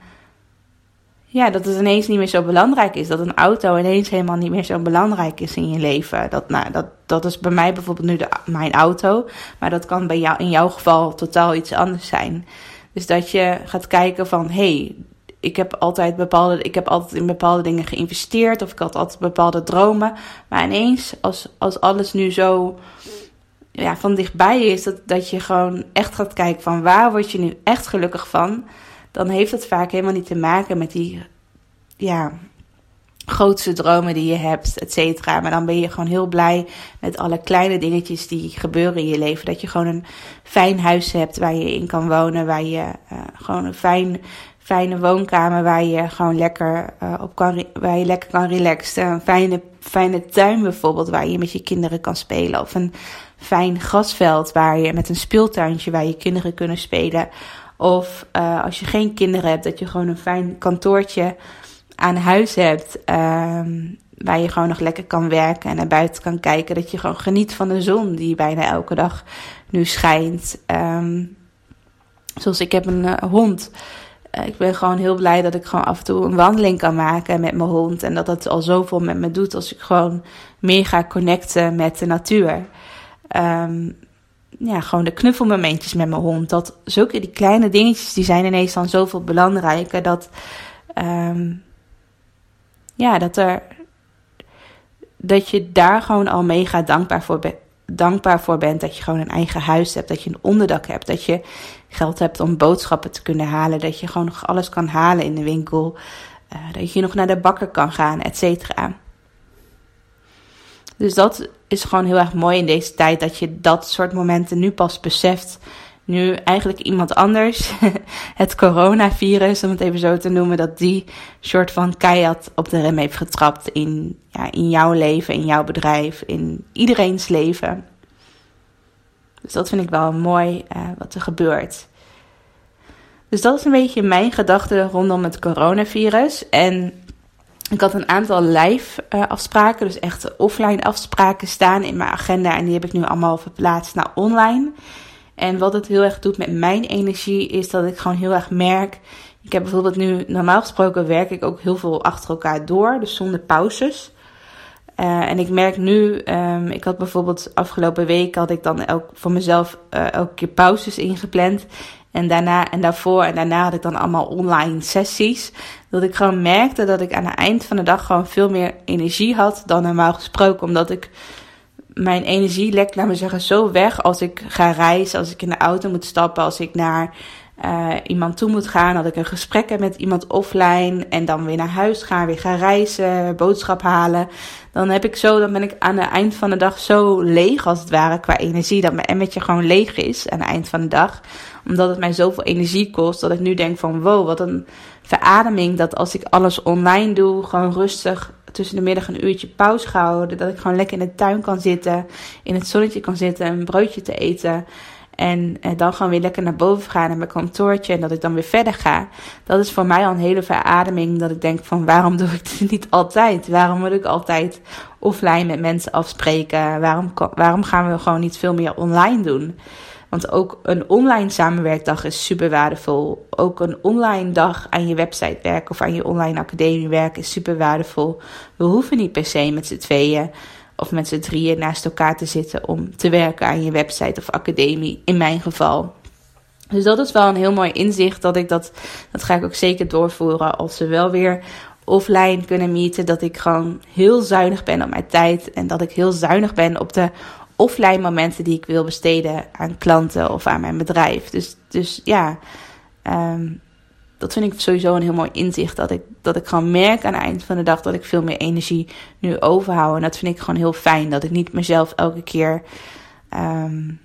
ja, 1.25 1.51
dat 1.51 1.65
het 1.65 1.79
ineens 1.79 2.07
niet 2.07 2.19
meer 2.19 2.27
zo 2.27 2.43
belangrijk 2.43 2.95
is. 2.95 3.09
Dat 3.09 3.19
een 3.19 3.35
auto 3.35 3.77
ineens 3.77 4.11
helemaal 4.11 4.37
niet 4.37 4.51
meer 4.51 4.65
zo 4.65 4.79
belangrijk 4.79 5.41
is 5.41 5.57
in 5.57 5.71
je 5.71 5.79
leven. 5.79 6.31
Dat, 6.31 6.49
nou, 6.49 6.71
dat, 6.71 6.87
dat 7.07 7.25
is 7.25 7.39
bij 7.39 7.51
mij 7.51 7.73
bijvoorbeeld 7.73 8.07
nu 8.07 8.17
de, 8.17 8.29
mijn 8.45 8.73
auto. 8.73 9.29
Maar 9.59 9.71
dat 9.71 9.87
kan 9.87 10.07
bij 10.07 10.19
jou, 10.19 10.37
in 10.39 10.51
jouw 10.51 10.69
geval 10.69 11.15
totaal 11.15 11.55
iets 11.55 11.73
anders 11.73 12.07
zijn. 12.07 12.47
Dus 12.93 13.07
dat 13.07 13.31
je 13.31 13.59
gaat 13.65 13.87
kijken 13.87 14.27
van, 14.27 14.51
hey, 14.51 14.95
ik 15.41 15.57
heb 15.57 15.75
altijd 15.75 16.17
bepaalde, 16.17 16.63
ik 16.63 16.75
heb 16.75 16.89
altijd 16.89 17.13
in 17.13 17.27
bepaalde 17.27 17.63
dingen 17.63 17.85
geïnvesteerd. 17.85 18.63
Of 18.63 18.73
ik 18.73 18.79
had 18.79 18.97
altijd 18.97 19.19
bepaalde 19.19 19.63
dromen. 19.63 20.13
Maar 20.49 20.65
ineens, 20.65 21.15
als, 21.21 21.49
als 21.59 21.81
alles 21.81 22.13
nu 22.13 22.33
zo 22.33 22.79
ja, 23.77 23.97
van 23.97 24.15
dichtbij 24.15 24.67
is, 24.67 24.83
dat, 24.83 25.01
dat 25.07 25.31
je 25.31 25.41
gewoon 25.41 25.85
echt 25.93 26.15
gaat 26.15 26.33
kijken 26.33 26.63
van 26.63 26.83
waar 26.83 27.11
word 27.11 27.31
je 27.31 27.39
nu 27.39 27.59
echt 27.65 27.87
gelukkig 27.87 28.29
van, 28.29 28.65
dan 29.11 29.29
heeft 29.29 29.51
het 29.51 29.67
vaak 29.67 29.91
helemaal 29.91 30.13
niet 30.13 30.27
te 30.27 30.37
maken 30.37 30.79
met 30.79 30.93
die 30.93 31.23
ja, 31.97 32.33
grootste 33.27 33.73
dromen 33.73 34.15
die 34.15 34.27
je 34.27 34.37
hebt, 34.37 34.79
et 34.79 34.93
cetera. 34.93 35.41
Maar 35.41 35.51
dan 35.51 35.67
ben 35.67 35.81
je 35.81 35.91
gewoon 35.91 36.09
heel 36.09 36.27
blij 36.27 36.67
met 37.01 37.17
alle 37.17 37.39
kleine 37.39 37.79
dingetjes 37.79 38.29
die 38.29 38.51
gebeuren 38.51 38.97
in 38.97 39.09
je 39.09 39.19
leven. 39.19 39.45
Dat 39.45 39.61
je 39.61 39.67
gewoon 39.67 39.87
een 39.87 40.05
fijn 40.43 40.81
huis 40.81 41.13
hebt 41.13 41.39
waar 41.39 41.55
je 41.55 41.75
in 41.75 41.87
kan 41.87 42.09
wonen, 42.09 42.47
waar 42.47 42.63
je 42.63 42.85
uh, 43.13 43.19
gewoon 43.35 43.65
een 43.65 43.75
fijn, 43.75 44.21
fijne 44.59 44.99
woonkamer 44.99 45.63
waar 45.63 45.85
je 45.85 46.09
gewoon 46.09 46.39
lekker 46.39 46.95
uh, 47.03 47.15
op 47.21 47.35
kan, 47.35 47.65
waar 47.73 47.99
je 47.99 48.05
lekker 48.05 48.31
kan 48.31 48.49
relaxen. 48.49 49.07
Een 49.07 49.21
fijne, 49.21 49.61
fijne 49.81 50.25
tuin 50.25 50.63
bijvoorbeeld 50.63 51.09
waar 51.09 51.27
je 51.27 51.39
met 51.39 51.53
je 51.53 51.63
kinderen 51.63 52.01
kan 52.01 52.17
spelen. 52.17 52.61
Of 52.61 52.75
een 52.75 52.93
fijn 53.45 53.81
grasveld 53.81 54.53
waar 54.53 54.79
je 54.79 54.93
met 54.93 55.09
een 55.09 55.17
speeltuintje 55.17 55.91
waar 55.91 56.05
je 56.05 56.17
kinderen 56.17 56.55
kunnen 56.55 56.79
spelen. 56.79 57.29
Of 57.77 58.27
uh, 58.37 58.65
als 58.65 58.81
je 58.81 58.87
geen 58.87 59.15
kinderen 59.15 59.51
hebt, 59.51 59.65
dat 59.65 59.79
je 59.79 59.87
gewoon 59.87 60.09
een 60.09 60.19
fijn 60.19 60.59
kantoortje 60.59 61.37
aan 61.95 62.17
huis 62.17 62.55
hebt. 62.55 62.99
Um, 63.11 63.99
waar 64.19 64.39
je 64.39 64.49
gewoon 64.49 64.69
nog 64.69 64.81
lekker 64.81 65.05
kan 65.05 65.29
werken 65.29 65.71
en 65.71 65.77
naar 65.77 65.87
buiten 65.87 66.23
kan 66.23 66.41
kijken. 66.41 66.75
Dat 66.75 66.91
je 66.91 66.99
gewoon 66.99 67.19
geniet 67.19 67.55
van 67.55 67.69
de 67.69 67.83
zon 67.83 68.15
die 68.15 68.35
bijna 68.35 68.65
elke 68.65 68.95
dag 68.95 69.25
nu 69.71 69.85
schijnt. 69.85 70.59
Um, 70.67 71.37
zoals 72.35 72.61
ik 72.61 72.73
heb 72.73 72.87
een 72.87 73.05
uh, 73.05 73.15
hond. 73.31 73.71
Uh, 74.39 74.47
ik 74.47 74.57
ben 74.57 74.75
gewoon 74.75 74.99
heel 74.99 75.15
blij 75.15 75.43
dat 75.43 75.55
ik 75.55 75.65
gewoon 75.65 75.85
af 75.85 75.99
en 75.99 76.05
toe 76.05 76.25
een 76.25 76.35
wandeling 76.35 76.79
kan 76.79 76.95
maken 76.95 77.41
met 77.41 77.55
mijn 77.55 77.71
hond. 77.71 78.03
En 78.03 78.15
dat 78.15 78.27
dat 78.27 78.49
al 78.49 78.63
zoveel 78.63 79.01
met 79.01 79.19
me 79.19 79.31
doet 79.31 79.55
als 79.55 79.73
ik 79.75 79.81
gewoon 79.81 80.25
meer 80.59 80.87
ga 80.87 81.05
connecten 81.05 81.75
met 81.75 81.99
de 81.99 82.07
natuur. 82.07 82.65
Um, 83.37 83.97
ja, 84.59 84.81
gewoon 84.81 85.05
de 85.05 85.11
knuffelmomentjes 85.11 85.95
met 85.95 86.09
mijn 86.09 86.21
hond. 86.21 86.51
Dat 86.51 86.77
zulke 86.85 87.21
die 87.21 87.31
kleine 87.31 87.69
dingetjes, 87.69 88.13
die 88.13 88.25
zijn 88.25 88.45
ineens 88.45 88.73
dan 88.73 88.89
zoveel 88.89 89.25
belangrijker. 89.25 90.03
Dat, 90.03 90.29
um, 90.95 91.63
ja, 92.95 93.19
dat 93.19 93.37
er, 93.37 93.63
dat 95.17 95.49
je 95.49 95.73
daar 95.73 96.03
gewoon 96.03 96.29
al 96.29 96.43
mega 96.43 96.83
dankbaar 96.83 97.23
voor, 97.23 97.41
dankbaar 97.87 98.41
voor 98.41 98.59
bent. 98.59 98.81
Dat 98.81 98.97
je 98.97 99.03
gewoon 99.03 99.21
een 99.21 99.29
eigen 99.29 99.61
huis 99.61 99.95
hebt, 99.95 100.09
dat 100.09 100.23
je 100.23 100.31
een 100.31 100.39
onderdak 100.41 100.87
hebt. 100.87 101.07
Dat 101.07 101.25
je 101.25 101.41
geld 101.89 102.19
hebt 102.19 102.41
om 102.41 102.57
boodschappen 102.57 103.11
te 103.11 103.23
kunnen 103.23 103.47
halen. 103.47 103.79
Dat 103.79 104.01
je 104.01 104.07
gewoon 104.07 104.27
nog 104.27 104.47
alles 104.47 104.69
kan 104.69 104.89
halen 104.89 105.25
in 105.25 105.35
de 105.35 105.43
winkel. 105.43 105.97
Uh, 106.53 106.73
dat 106.73 106.93
je 106.93 107.01
nog 107.01 107.15
naar 107.15 107.27
de 107.27 107.37
bakker 107.37 107.69
kan 107.69 107.93
gaan, 107.93 108.21
et 108.21 108.37
cetera. 108.37 108.93
Dus 110.97 111.15
dat 111.15 111.49
is 111.75 111.85
gewoon 111.85 112.05
heel 112.05 112.19
erg 112.19 112.35
mooi 112.35 112.59
in 112.59 112.67
deze 112.67 112.95
tijd 112.95 113.21
dat 113.21 113.39
je 113.39 113.61
dat 113.61 113.89
soort 113.89 114.13
momenten 114.13 114.59
nu 114.59 114.71
pas 114.71 115.01
beseft. 115.01 115.59
Nu 116.05 116.33
eigenlijk 116.33 116.81
iemand 116.81 117.15
anders, 117.15 117.73
het 118.43 118.55
coronavirus, 118.55 119.65
om 119.65 119.71
het 119.71 119.81
even 119.81 119.99
zo 119.99 120.17
te 120.17 120.29
noemen, 120.29 120.57
dat 120.57 120.79
die 120.79 121.05
soort 121.41 121.71
van 121.71 121.97
keihard 121.97 122.51
op 122.55 122.69
de 122.69 122.81
rem 122.81 122.97
heeft 122.97 123.17
getrapt 123.17 123.69
in, 123.69 124.19
ja, 124.31 124.53
in 124.53 124.71
jouw 124.71 124.93
leven, 124.93 125.35
in 125.35 125.45
jouw 125.45 125.65
bedrijf, 125.65 126.23
in 126.27 126.65
iedereen's 126.73 127.29
leven. 127.29 127.85
Dus 129.43 129.53
dat 129.53 129.69
vind 129.69 129.83
ik 129.83 129.91
wel 129.91 130.13
mooi 130.13 130.65
uh, 130.77 130.83
wat 130.99 131.15
er 131.15 131.21
gebeurt. 131.21 131.87
Dus 133.29 133.43
dat 133.43 133.59
is 133.59 133.65
een 133.65 133.73
beetje 133.73 134.03
mijn 134.03 134.33
gedachte 134.33 134.83
rondom 134.83 135.25
het 135.25 135.39
coronavirus. 135.39 136.49
En 136.49 136.93
ik 137.71 137.81
had 137.81 137.95
een 137.95 138.09
aantal 138.09 138.43
live 138.43 139.05
uh, 139.15 139.27
afspraken, 139.29 139.87
dus 139.87 139.99
echt 139.99 140.37
offline 140.37 140.83
afspraken 140.83 141.49
staan 141.49 141.83
in 141.83 141.97
mijn 141.97 142.11
agenda. 142.11 142.57
En 142.57 142.65
die 142.65 142.75
heb 142.75 142.85
ik 142.85 142.93
nu 142.93 143.05
allemaal 143.05 143.39
verplaatst 143.39 143.95
naar 143.95 144.11
online. 144.15 144.73
En 145.35 145.59
wat 145.59 145.73
het 145.73 145.87
heel 145.87 146.03
erg 146.03 146.19
doet 146.19 146.39
met 146.39 146.53
mijn 146.53 146.85
energie 146.85 147.49
is 147.49 147.71
dat 147.71 147.85
ik 147.85 147.99
gewoon 147.99 148.17
heel 148.17 148.33
erg 148.33 148.51
merk. 148.51 149.01
Ik 149.43 149.53
heb 149.53 149.63
bijvoorbeeld 149.63 149.97
nu, 149.97 150.25
normaal 150.27 150.61
gesproken 150.61 151.07
werk 151.07 151.31
ik 151.31 151.45
ook 151.45 151.61
heel 151.61 151.77
veel 151.77 152.05
achter 152.05 152.31
elkaar 152.31 152.67
door, 152.67 152.97
dus 153.01 153.17
zonder 153.17 153.41
pauzes. 153.41 154.13
Uh, 155.01 155.31
en 155.31 155.39
ik 155.39 155.49
merk 155.49 155.77
nu, 155.77 156.23
um, 156.25 156.67
ik 156.67 156.85
had 156.85 156.99
bijvoorbeeld 156.99 157.51
afgelopen 157.55 158.07
week 158.07 158.35
had 158.35 158.51
ik 158.51 158.63
dan 158.63 158.85
elk, 158.85 159.05
voor 159.13 159.33
mezelf 159.33 159.79
uh, 159.91 160.13
elke 160.13 160.35
keer 160.35 160.49
pauzes 160.49 160.99
ingepland. 160.99 161.67
En 162.15 162.29
daarna 162.29 162.71
en 162.71 162.81
daarvoor 162.81 163.23
en 163.23 163.35
daarna 163.35 163.63
had 163.63 163.75
ik 163.75 163.83
dan 163.83 163.97
allemaal 163.97 164.25
online 164.25 164.81
sessies. 164.81 165.53
Dat 165.91 166.03
ik 166.03 166.15
gewoon 166.15 166.43
merkte 166.43 166.85
dat 166.85 167.01
ik 167.01 167.15
aan 167.15 167.25
het 167.25 167.39
eind 167.39 167.65
van 167.65 167.77
de 167.77 167.83
dag 167.83 168.07
gewoon 168.07 168.27
veel 168.27 168.51
meer 168.51 168.75
energie 168.85 169.35
had 169.35 169.63
dan 169.67 169.83
normaal 169.83 170.15
gesproken. 170.15 170.67
Omdat 170.67 170.91
ik 170.91 171.11
mijn 171.87 172.23
energie 172.23 172.73
lekt, 172.73 172.95
laat 172.95 173.07
me 173.07 173.15
zeggen, 173.15 173.41
zo 173.41 173.71
weg 173.71 174.03
als 174.03 174.23
ik 174.23 174.45
ga 174.49 174.71
reizen, 174.71 175.19
als 175.19 175.33
ik 175.33 175.43
in 175.43 175.49
de 175.49 175.57
auto 175.57 175.91
moet 175.91 176.05
stappen, 176.05 176.45
als 176.45 176.61
ik 176.61 176.75
naar 176.75 177.15
uh, 177.65 177.95
iemand 178.07 178.37
toe 178.37 178.51
moet 178.51 178.67
gaan, 178.67 178.95
dat 178.95 179.07
ik 179.07 179.17
een 179.17 179.25
gesprek 179.25 179.69
heb 179.69 179.81
met 179.81 179.97
iemand 179.97 180.27
offline 180.27 181.07
en 181.09 181.25
dan 181.25 181.45
weer 181.45 181.57
naar 181.57 181.69
huis 181.69 182.03
ga, 182.03 182.27
weer 182.27 182.39
gaan 182.39 182.57
reizen, 182.57 183.37
boodschap 183.37 183.83
halen. 183.83 184.29
Dan 184.73 184.89
heb 184.89 185.05
ik 185.05 185.17
zo, 185.17 185.39
dan 185.39 185.53
ben 185.53 185.63
ik 185.63 185.77
aan 185.79 185.97
het 185.97 186.11
eind 186.11 186.35
van 186.35 186.51
de 186.51 186.57
dag 186.57 186.79
zo 186.79 187.21
leeg 187.21 187.67
als 187.67 187.81
het 187.81 187.91
ware 187.91 188.21
qua 188.21 188.39
energie, 188.39 188.81
dat 188.81 188.93
mijn 188.93 189.07
emmetje 189.07 189.41
gewoon 189.41 189.67
leeg 189.67 189.97
is 189.97 190.29
aan 190.29 190.41
het 190.41 190.49
eind 190.49 190.69
van 190.69 190.81
de 190.81 190.89
dag. 190.89 191.21
Omdat 191.67 191.89
het 191.89 191.99
mij 191.99 192.13
zoveel 192.13 192.45
energie 192.45 192.91
kost, 192.91 193.21
dat 193.21 193.31
ik 193.31 193.41
nu 193.41 193.55
denk 193.55 193.79
van 193.79 194.01
wow, 194.01 194.27
wat 194.27 194.41
een 194.41 194.67
verademing 195.03 195.79
dat 195.79 195.97
als 195.97 196.15
ik 196.15 196.23
alles 196.31 196.63
online 196.63 197.13
doe, 197.13 197.43
gewoon 197.43 197.73
rustig 197.73 198.33
tussen 198.53 198.77
de 198.77 198.83
middag 198.83 199.09
een 199.09 199.25
uurtje 199.25 199.47
pauze 199.47 199.89
ga 199.89 200.05
houden, 200.05 200.39
dat 200.39 200.49
ik 200.49 200.59
gewoon 200.59 200.77
lekker 200.77 201.01
in 201.01 201.07
de 201.07 201.15
tuin 201.15 201.41
kan 201.41 201.61
zitten, 201.61 202.07
in 202.43 202.55
het 202.55 202.67
zonnetje 202.67 203.01
kan 203.01 203.17
zitten, 203.17 203.47
een 203.47 203.65
broodje 203.65 204.03
te 204.03 204.15
eten. 204.15 204.65
En 205.17 205.57
eh, 205.61 205.71
dan 205.77 205.95
gewoon 205.95 206.11
weer 206.11 206.21
lekker 206.21 206.43
naar 206.43 206.57
boven 206.57 206.91
gaan 206.91 207.09
naar 207.09 207.17
mijn 207.17 207.31
kantoortje. 207.31 207.93
En 207.93 208.01
dat 208.01 208.13
ik 208.13 208.21
dan 208.21 208.35
weer 208.35 208.43
verder 208.43 208.75
ga. 208.75 209.09
Dat 209.45 209.59
is 209.61 209.73
voor 209.73 209.87
mij 209.87 210.07
al 210.07 210.11
een 210.11 210.19
hele 210.19 210.43
verademing. 210.43 211.19
Dat 211.19 211.31
ik 211.31 211.41
denk 211.41 211.65
van 211.65 211.85
waarom 211.85 212.17
doe 212.17 212.29
ik 212.29 212.59
dit 212.59 212.71
niet 212.71 212.87
altijd? 212.91 213.49
Waarom 213.49 213.79
moet 213.79 213.93
ik 213.93 214.05
altijd 214.05 214.61
offline 214.99 215.45
met 215.45 215.61
mensen 215.61 215.93
afspreken? 215.93 216.81
Waarom, 216.81 217.13
waarom 217.35 217.63
gaan 217.63 217.93
we 217.93 217.99
gewoon 217.99 218.21
niet 218.21 218.37
veel 218.37 218.55
meer 218.55 218.75
online 218.75 219.23
doen? 219.23 219.59
Want 220.15 220.31
ook 220.31 220.59
een 220.63 220.89
online 220.89 221.31
samenwerkdag 221.31 222.05
is 222.05 222.25
super 222.25 222.51
waardevol. 222.51 223.27
Ook 223.31 223.61
een 223.61 223.77
online 223.83 224.31
dag 224.31 224.67
aan 224.71 224.87
je 224.87 224.95
website 224.95 225.39
werken 225.43 225.71
of 225.71 225.81
aan 225.81 225.95
je 225.95 226.05
online 226.05 226.39
academie 226.39 226.89
werken 226.89 227.23
is 227.23 227.31
super 227.31 227.57
waardevol. 227.57 228.21
We 228.57 228.65
hoeven 228.65 228.97
niet 228.97 229.13
per 229.13 229.25
se 229.25 229.51
met 229.51 229.67
z'n 229.67 229.77
tweeën 229.77 230.31
of 230.77 230.93
met 230.93 231.09
z'n 231.09 231.19
drieën 231.19 231.59
naast 231.59 231.85
elkaar 231.85 232.17
te 232.17 232.27
zitten 232.27 232.69
om 232.69 232.97
te 232.97 233.11
werken 233.11 233.47
aan 233.47 233.63
je 233.63 233.71
website 233.71 234.21
of 234.21 234.31
academie, 234.31 235.03
in 235.05 235.17
mijn 235.17 235.41
geval. 235.41 235.95
Dus 236.69 236.85
dat 236.85 236.99
is 236.99 237.13
wel 237.13 237.29
een 237.29 237.37
heel 237.37 237.53
mooi 237.53 237.71
inzicht 237.71 238.23
dat 238.23 238.37
ik 238.37 238.49
dat, 238.49 238.73
dat 239.11 239.23
ga 239.23 239.35
ik 239.35 239.45
ook 239.45 239.55
zeker 239.55 239.89
doorvoeren 239.89 240.57
als 240.59 240.77
ze 240.77 240.87
wel 240.87 241.11
weer 241.11 241.45
offline 241.85 242.45
kunnen 242.45 242.73
meeten. 242.73 243.07
Dat 243.07 243.23
ik 243.23 243.37
gewoon 243.37 243.81
heel 243.93 244.21
zuinig 244.21 244.63
ben 244.63 244.83
op 244.83 244.91
mijn 244.91 245.07
tijd 245.07 245.51
en 245.51 245.67
dat 245.67 245.83
ik 245.83 245.93
heel 245.93 246.13
zuinig 246.13 246.55
ben 246.55 246.81
op 246.81 246.93
de 246.93 247.11
offline 247.57 247.99
momenten 247.99 248.45
die 248.45 248.57
ik 248.57 248.67
wil 248.67 248.85
besteden 248.85 249.45
aan 249.53 249.79
klanten 249.79 250.31
of 250.31 250.47
aan 250.47 250.61
mijn 250.61 250.79
bedrijf. 250.79 251.31
Dus, 251.31 251.57
dus 251.69 252.01
ja, 252.05 252.39
um, 253.03 253.61
dat 254.25 254.33
vind 254.33 254.53
ik 254.53 254.61
sowieso 254.61 254.95
een 254.95 255.03
heel 255.03 255.13
mooi 255.13 255.31
inzicht. 255.33 255.77
Dat 255.77 255.91
ik, 255.91 256.01
dat 256.23 256.37
ik 256.37 256.47
gewoon 256.47 256.71
merk 256.71 257.05
aan 257.05 257.15
het 257.15 257.23
eind 257.23 257.45
van 257.45 257.57
de 257.57 257.63
dag 257.63 257.81
dat 257.81 257.95
ik 257.95 258.05
veel 258.05 258.23
meer 258.23 258.37
energie 258.37 258.89
nu 259.19 259.41
overhoud. 259.41 259.97
En 259.97 260.03
dat 260.03 260.19
vind 260.19 260.35
ik 260.35 260.41
gewoon 260.41 260.61
heel 260.61 260.73
fijn. 260.73 261.11
Dat 261.11 261.25
ik 261.25 261.31
niet 261.31 261.53
mezelf 261.53 261.93
elke 261.93 262.23
keer 262.23 262.63
um, 263.37 264.01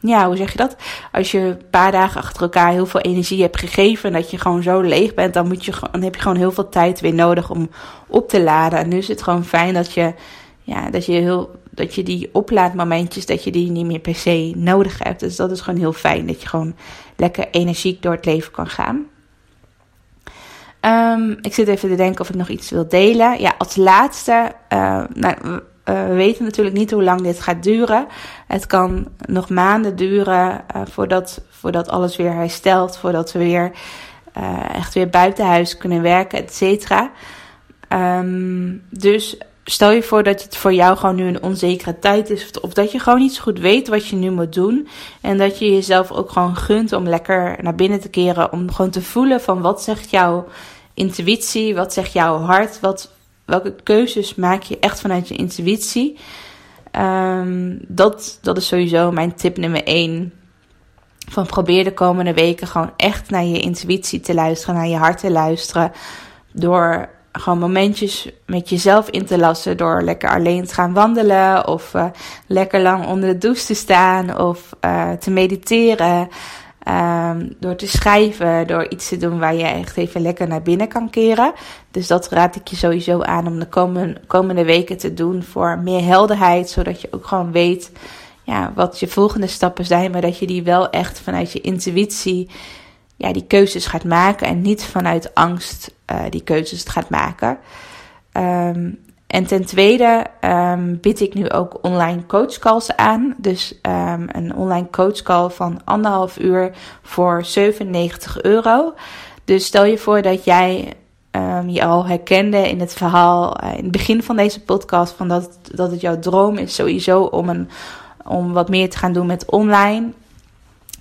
ja, 0.00 0.26
hoe 0.26 0.36
zeg 0.36 0.50
je 0.50 0.56
dat? 0.56 0.76
Als 1.12 1.30
je 1.30 1.38
een 1.38 1.70
paar 1.70 1.92
dagen 1.92 2.20
achter 2.20 2.42
elkaar 2.42 2.72
heel 2.72 2.86
veel 2.86 3.00
energie 3.00 3.42
hebt 3.42 3.58
gegeven. 3.58 4.08
En 4.08 4.20
dat 4.20 4.30
je 4.30 4.38
gewoon 4.38 4.62
zo 4.62 4.80
leeg 4.80 5.14
bent. 5.14 5.34
Dan, 5.34 5.48
moet 5.48 5.64
je, 5.64 5.72
dan 5.92 6.02
heb 6.02 6.14
je 6.14 6.20
gewoon 6.20 6.36
heel 6.36 6.52
veel 6.52 6.68
tijd 6.68 7.00
weer 7.00 7.14
nodig 7.14 7.50
om 7.50 7.70
op 8.06 8.28
te 8.28 8.42
laden. 8.42 8.78
En 8.78 8.88
nu 8.88 8.96
is 8.96 9.08
het 9.08 9.22
gewoon 9.22 9.44
fijn 9.44 9.74
dat 9.74 9.92
je, 9.92 10.14
ja, 10.62 10.90
dat 10.90 11.06
je, 11.06 11.12
heel, 11.12 11.50
dat 11.70 11.94
je 11.94 12.02
die 12.02 12.28
oplaadmomentjes. 12.32 13.26
Dat 13.26 13.44
je 13.44 13.50
die 13.50 13.70
niet 13.70 13.86
meer 13.86 13.98
per 13.98 14.14
se 14.14 14.52
nodig 14.56 14.98
hebt. 15.02 15.20
Dus 15.20 15.36
dat 15.36 15.50
is 15.50 15.60
gewoon 15.60 15.80
heel 15.80 15.92
fijn. 15.92 16.26
Dat 16.26 16.42
je 16.42 16.48
gewoon 16.48 16.74
lekker 17.16 17.48
energiek 17.50 18.02
door 18.02 18.12
het 18.12 18.24
leven 18.24 18.52
kan 18.52 18.66
gaan. 18.66 19.06
Um, 20.80 21.38
ik 21.40 21.54
zit 21.54 21.68
even 21.68 21.88
te 21.88 21.94
denken 21.94 22.20
of 22.20 22.28
ik 22.28 22.34
nog 22.34 22.48
iets 22.48 22.70
wil 22.70 22.88
delen. 22.88 23.40
Ja, 23.40 23.54
als 23.58 23.76
laatste. 23.76 24.52
Uh, 24.72 25.04
nou, 25.14 25.36
uh, 25.44 25.60
we 25.84 26.14
weten 26.14 26.44
natuurlijk 26.44 26.76
niet 26.76 26.90
hoe 26.90 27.02
lang 27.02 27.20
dit 27.20 27.40
gaat 27.40 27.62
duren. 27.62 28.06
Het 28.46 28.66
kan 28.66 29.08
nog 29.18 29.48
maanden 29.48 29.96
duren 29.96 30.64
uh, 30.76 30.82
voordat, 30.90 31.40
voordat 31.50 31.88
alles 31.88 32.16
weer 32.16 32.32
herstelt. 32.32 32.96
Voordat 32.96 33.32
we 33.32 33.38
weer 33.38 33.70
echt 34.72 34.94
weer 34.94 35.08
buiten 35.08 35.46
huis 35.46 35.76
kunnen 35.76 36.02
werken, 36.02 36.38
et 36.38 36.54
cetera. 36.54 37.10
Um, 37.88 38.82
dus 38.90 39.38
stel 39.64 39.90
je 39.90 40.02
voor 40.02 40.22
dat 40.22 40.42
het 40.42 40.56
voor 40.56 40.72
jou 40.72 40.96
gewoon 40.96 41.14
nu 41.14 41.26
een 41.26 41.42
onzekere 41.42 41.98
tijd 41.98 42.30
is. 42.30 42.50
Of, 42.60 42.72
dat 42.72 42.92
je 42.92 42.98
gewoon 42.98 43.18
niet 43.18 43.34
zo 43.34 43.42
goed 43.42 43.58
weet 43.58 43.88
wat 43.88 44.06
je 44.06 44.16
nu 44.16 44.30
moet 44.30 44.52
doen. 44.52 44.88
En 45.20 45.38
dat 45.38 45.58
je 45.58 45.72
jezelf 45.72 46.10
ook 46.10 46.30
gewoon 46.30 46.56
gunt 46.56 46.92
om 46.92 47.08
lekker 47.08 47.56
naar 47.62 47.74
binnen 47.74 48.00
te 48.00 48.08
keren. 48.08 48.52
Om 48.52 48.72
gewoon 48.72 48.90
te 48.90 49.02
voelen 49.02 49.40
van 49.40 49.60
wat 49.60 49.82
zegt 49.82 50.10
jouw 50.10 50.46
intuïtie, 50.94 51.74
wat 51.74 51.92
zegt 51.92 52.12
jouw 52.12 52.38
hart, 52.38 52.80
wat, 52.80 53.10
welke 53.44 53.74
keuzes 53.82 54.34
maak 54.34 54.62
je 54.62 54.78
echt 54.78 55.00
vanuit 55.00 55.28
je 55.28 55.36
intuïtie? 55.36 56.18
Um, 56.92 57.78
dat, 57.88 58.38
dat 58.42 58.56
is 58.56 58.66
sowieso 58.66 59.12
mijn 59.12 59.34
tip 59.34 59.56
nummer 59.56 59.84
1. 59.84 60.32
Van 61.28 61.46
probeer 61.46 61.84
de 61.84 61.94
komende 61.94 62.34
weken 62.34 62.66
gewoon 62.66 62.92
echt 62.96 63.30
naar 63.30 63.44
je 63.44 63.60
intuïtie 63.60 64.20
te 64.20 64.34
luisteren, 64.34 64.74
naar 64.74 64.88
je 64.88 64.96
hart 64.96 65.18
te 65.18 65.30
luisteren. 65.30 65.92
Door 66.52 67.08
gewoon 67.38 67.58
momentjes 67.58 68.28
met 68.46 68.68
jezelf 68.68 69.08
in 69.08 69.26
te 69.26 69.38
lassen. 69.38 69.76
Door 69.76 70.02
lekker 70.02 70.30
alleen 70.30 70.66
te 70.66 70.74
gaan 70.74 70.92
wandelen. 70.92 71.68
Of 71.68 71.94
uh, 71.94 72.04
lekker 72.46 72.80
lang 72.80 73.06
onder 73.06 73.28
de 73.28 73.38
douche 73.38 73.64
te 73.64 73.74
staan. 73.74 74.38
Of 74.38 74.70
uh, 74.84 75.10
te 75.12 75.30
mediteren. 75.30 76.28
Um, 76.88 77.56
door 77.60 77.76
te 77.76 77.86
schrijven, 77.86 78.66
door 78.66 78.90
iets 78.90 79.08
te 79.08 79.16
doen 79.16 79.38
waar 79.38 79.54
je 79.54 79.64
echt 79.64 79.96
even 79.96 80.20
lekker 80.20 80.48
naar 80.48 80.62
binnen 80.62 80.88
kan 80.88 81.10
keren. 81.10 81.52
Dus 81.90 82.06
dat 82.06 82.28
raad 82.28 82.56
ik 82.56 82.68
je 82.68 82.76
sowieso 82.76 83.20
aan 83.20 83.46
om 83.46 83.58
de 83.58 83.66
komende, 83.66 84.20
komende 84.26 84.64
weken 84.64 84.98
te 84.98 85.14
doen 85.14 85.42
voor 85.42 85.78
meer 85.78 86.04
helderheid. 86.04 86.70
Zodat 86.70 87.00
je 87.00 87.08
ook 87.10 87.26
gewoon 87.26 87.52
weet 87.52 87.92
ja, 88.42 88.72
wat 88.74 89.00
je 89.00 89.08
volgende 89.08 89.46
stappen 89.46 89.84
zijn. 89.84 90.10
Maar 90.10 90.20
dat 90.20 90.38
je 90.38 90.46
die 90.46 90.62
wel 90.62 90.90
echt 90.90 91.20
vanuit 91.20 91.52
je 91.52 91.60
intuïtie 91.60 92.48
ja, 93.24 93.32
die 93.32 93.46
keuzes 93.46 93.86
gaat 93.86 94.04
maken. 94.04 94.46
En 94.46 94.62
niet 94.62 94.84
vanuit 94.84 95.34
angst 95.34 95.94
uh, 96.12 96.20
die 96.30 96.42
keuzes 96.42 96.84
gaat 96.84 97.10
maken. 97.10 97.58
Um, 98.32 98.98
en 99.26 99.46
ten 99.46 99.64
tweede 99.64 100.26
um, 100.40 100.98
bied 101.00 101.20
ik 101.20 101.34
nu 101.34 101.50
ook 101.50 101.78
online 101.82 102.26
coachcalls 102.26 102.96
aan. 102.96 103.34
Dus 103.36 103.78
um, 103.82 104.26
een 104.32 104.54
online 104.54 104.90
coachcall 104.90 105.48
van 105.48 105.80
anderhalf 105.84 106.38
uur 106.38 106.70
voor 107.02 107.44
97 107.44 108.42
euro. 108.42 108.94
Dus 109.44 109.66
stel 109.66 109.84
je 109.84 109.98
voor 109.98 110.22
dat 110.22 110.44
jij 110.44 110.92
um, 111.30 111.68
je 111.68 111.84
al 111.84 112.06
herkende 112.06 112.68
in 112.68 112.80
het 112.80 112.92
verhaal 112.92 113.64
uh, 113.64 113.70
in 113.70 113.82
het 113.82 113.92
begin 113.92 114.22
van 114.22 114.36
deze 114.36 114.60
podcast. 114.60 115.14
Van 115.14 115.28
dat, 115.28 115.58
dat 115.74 115.90
het 115.90 116.00
jouw 116.00 116.18
droom 116.18 116.58
is 116.58 116.74
sowieso 116.74 117.22
om, 117.22 117.48
een, 117.48 117.68
om 118.26 118.52
wat 118.52 118.68
meer 118.68 118.90
te 118.90 118.98
gaan 118.98 119.12
doen 119.12 119.26
met 119.26 119.50
online. 119.50 120.12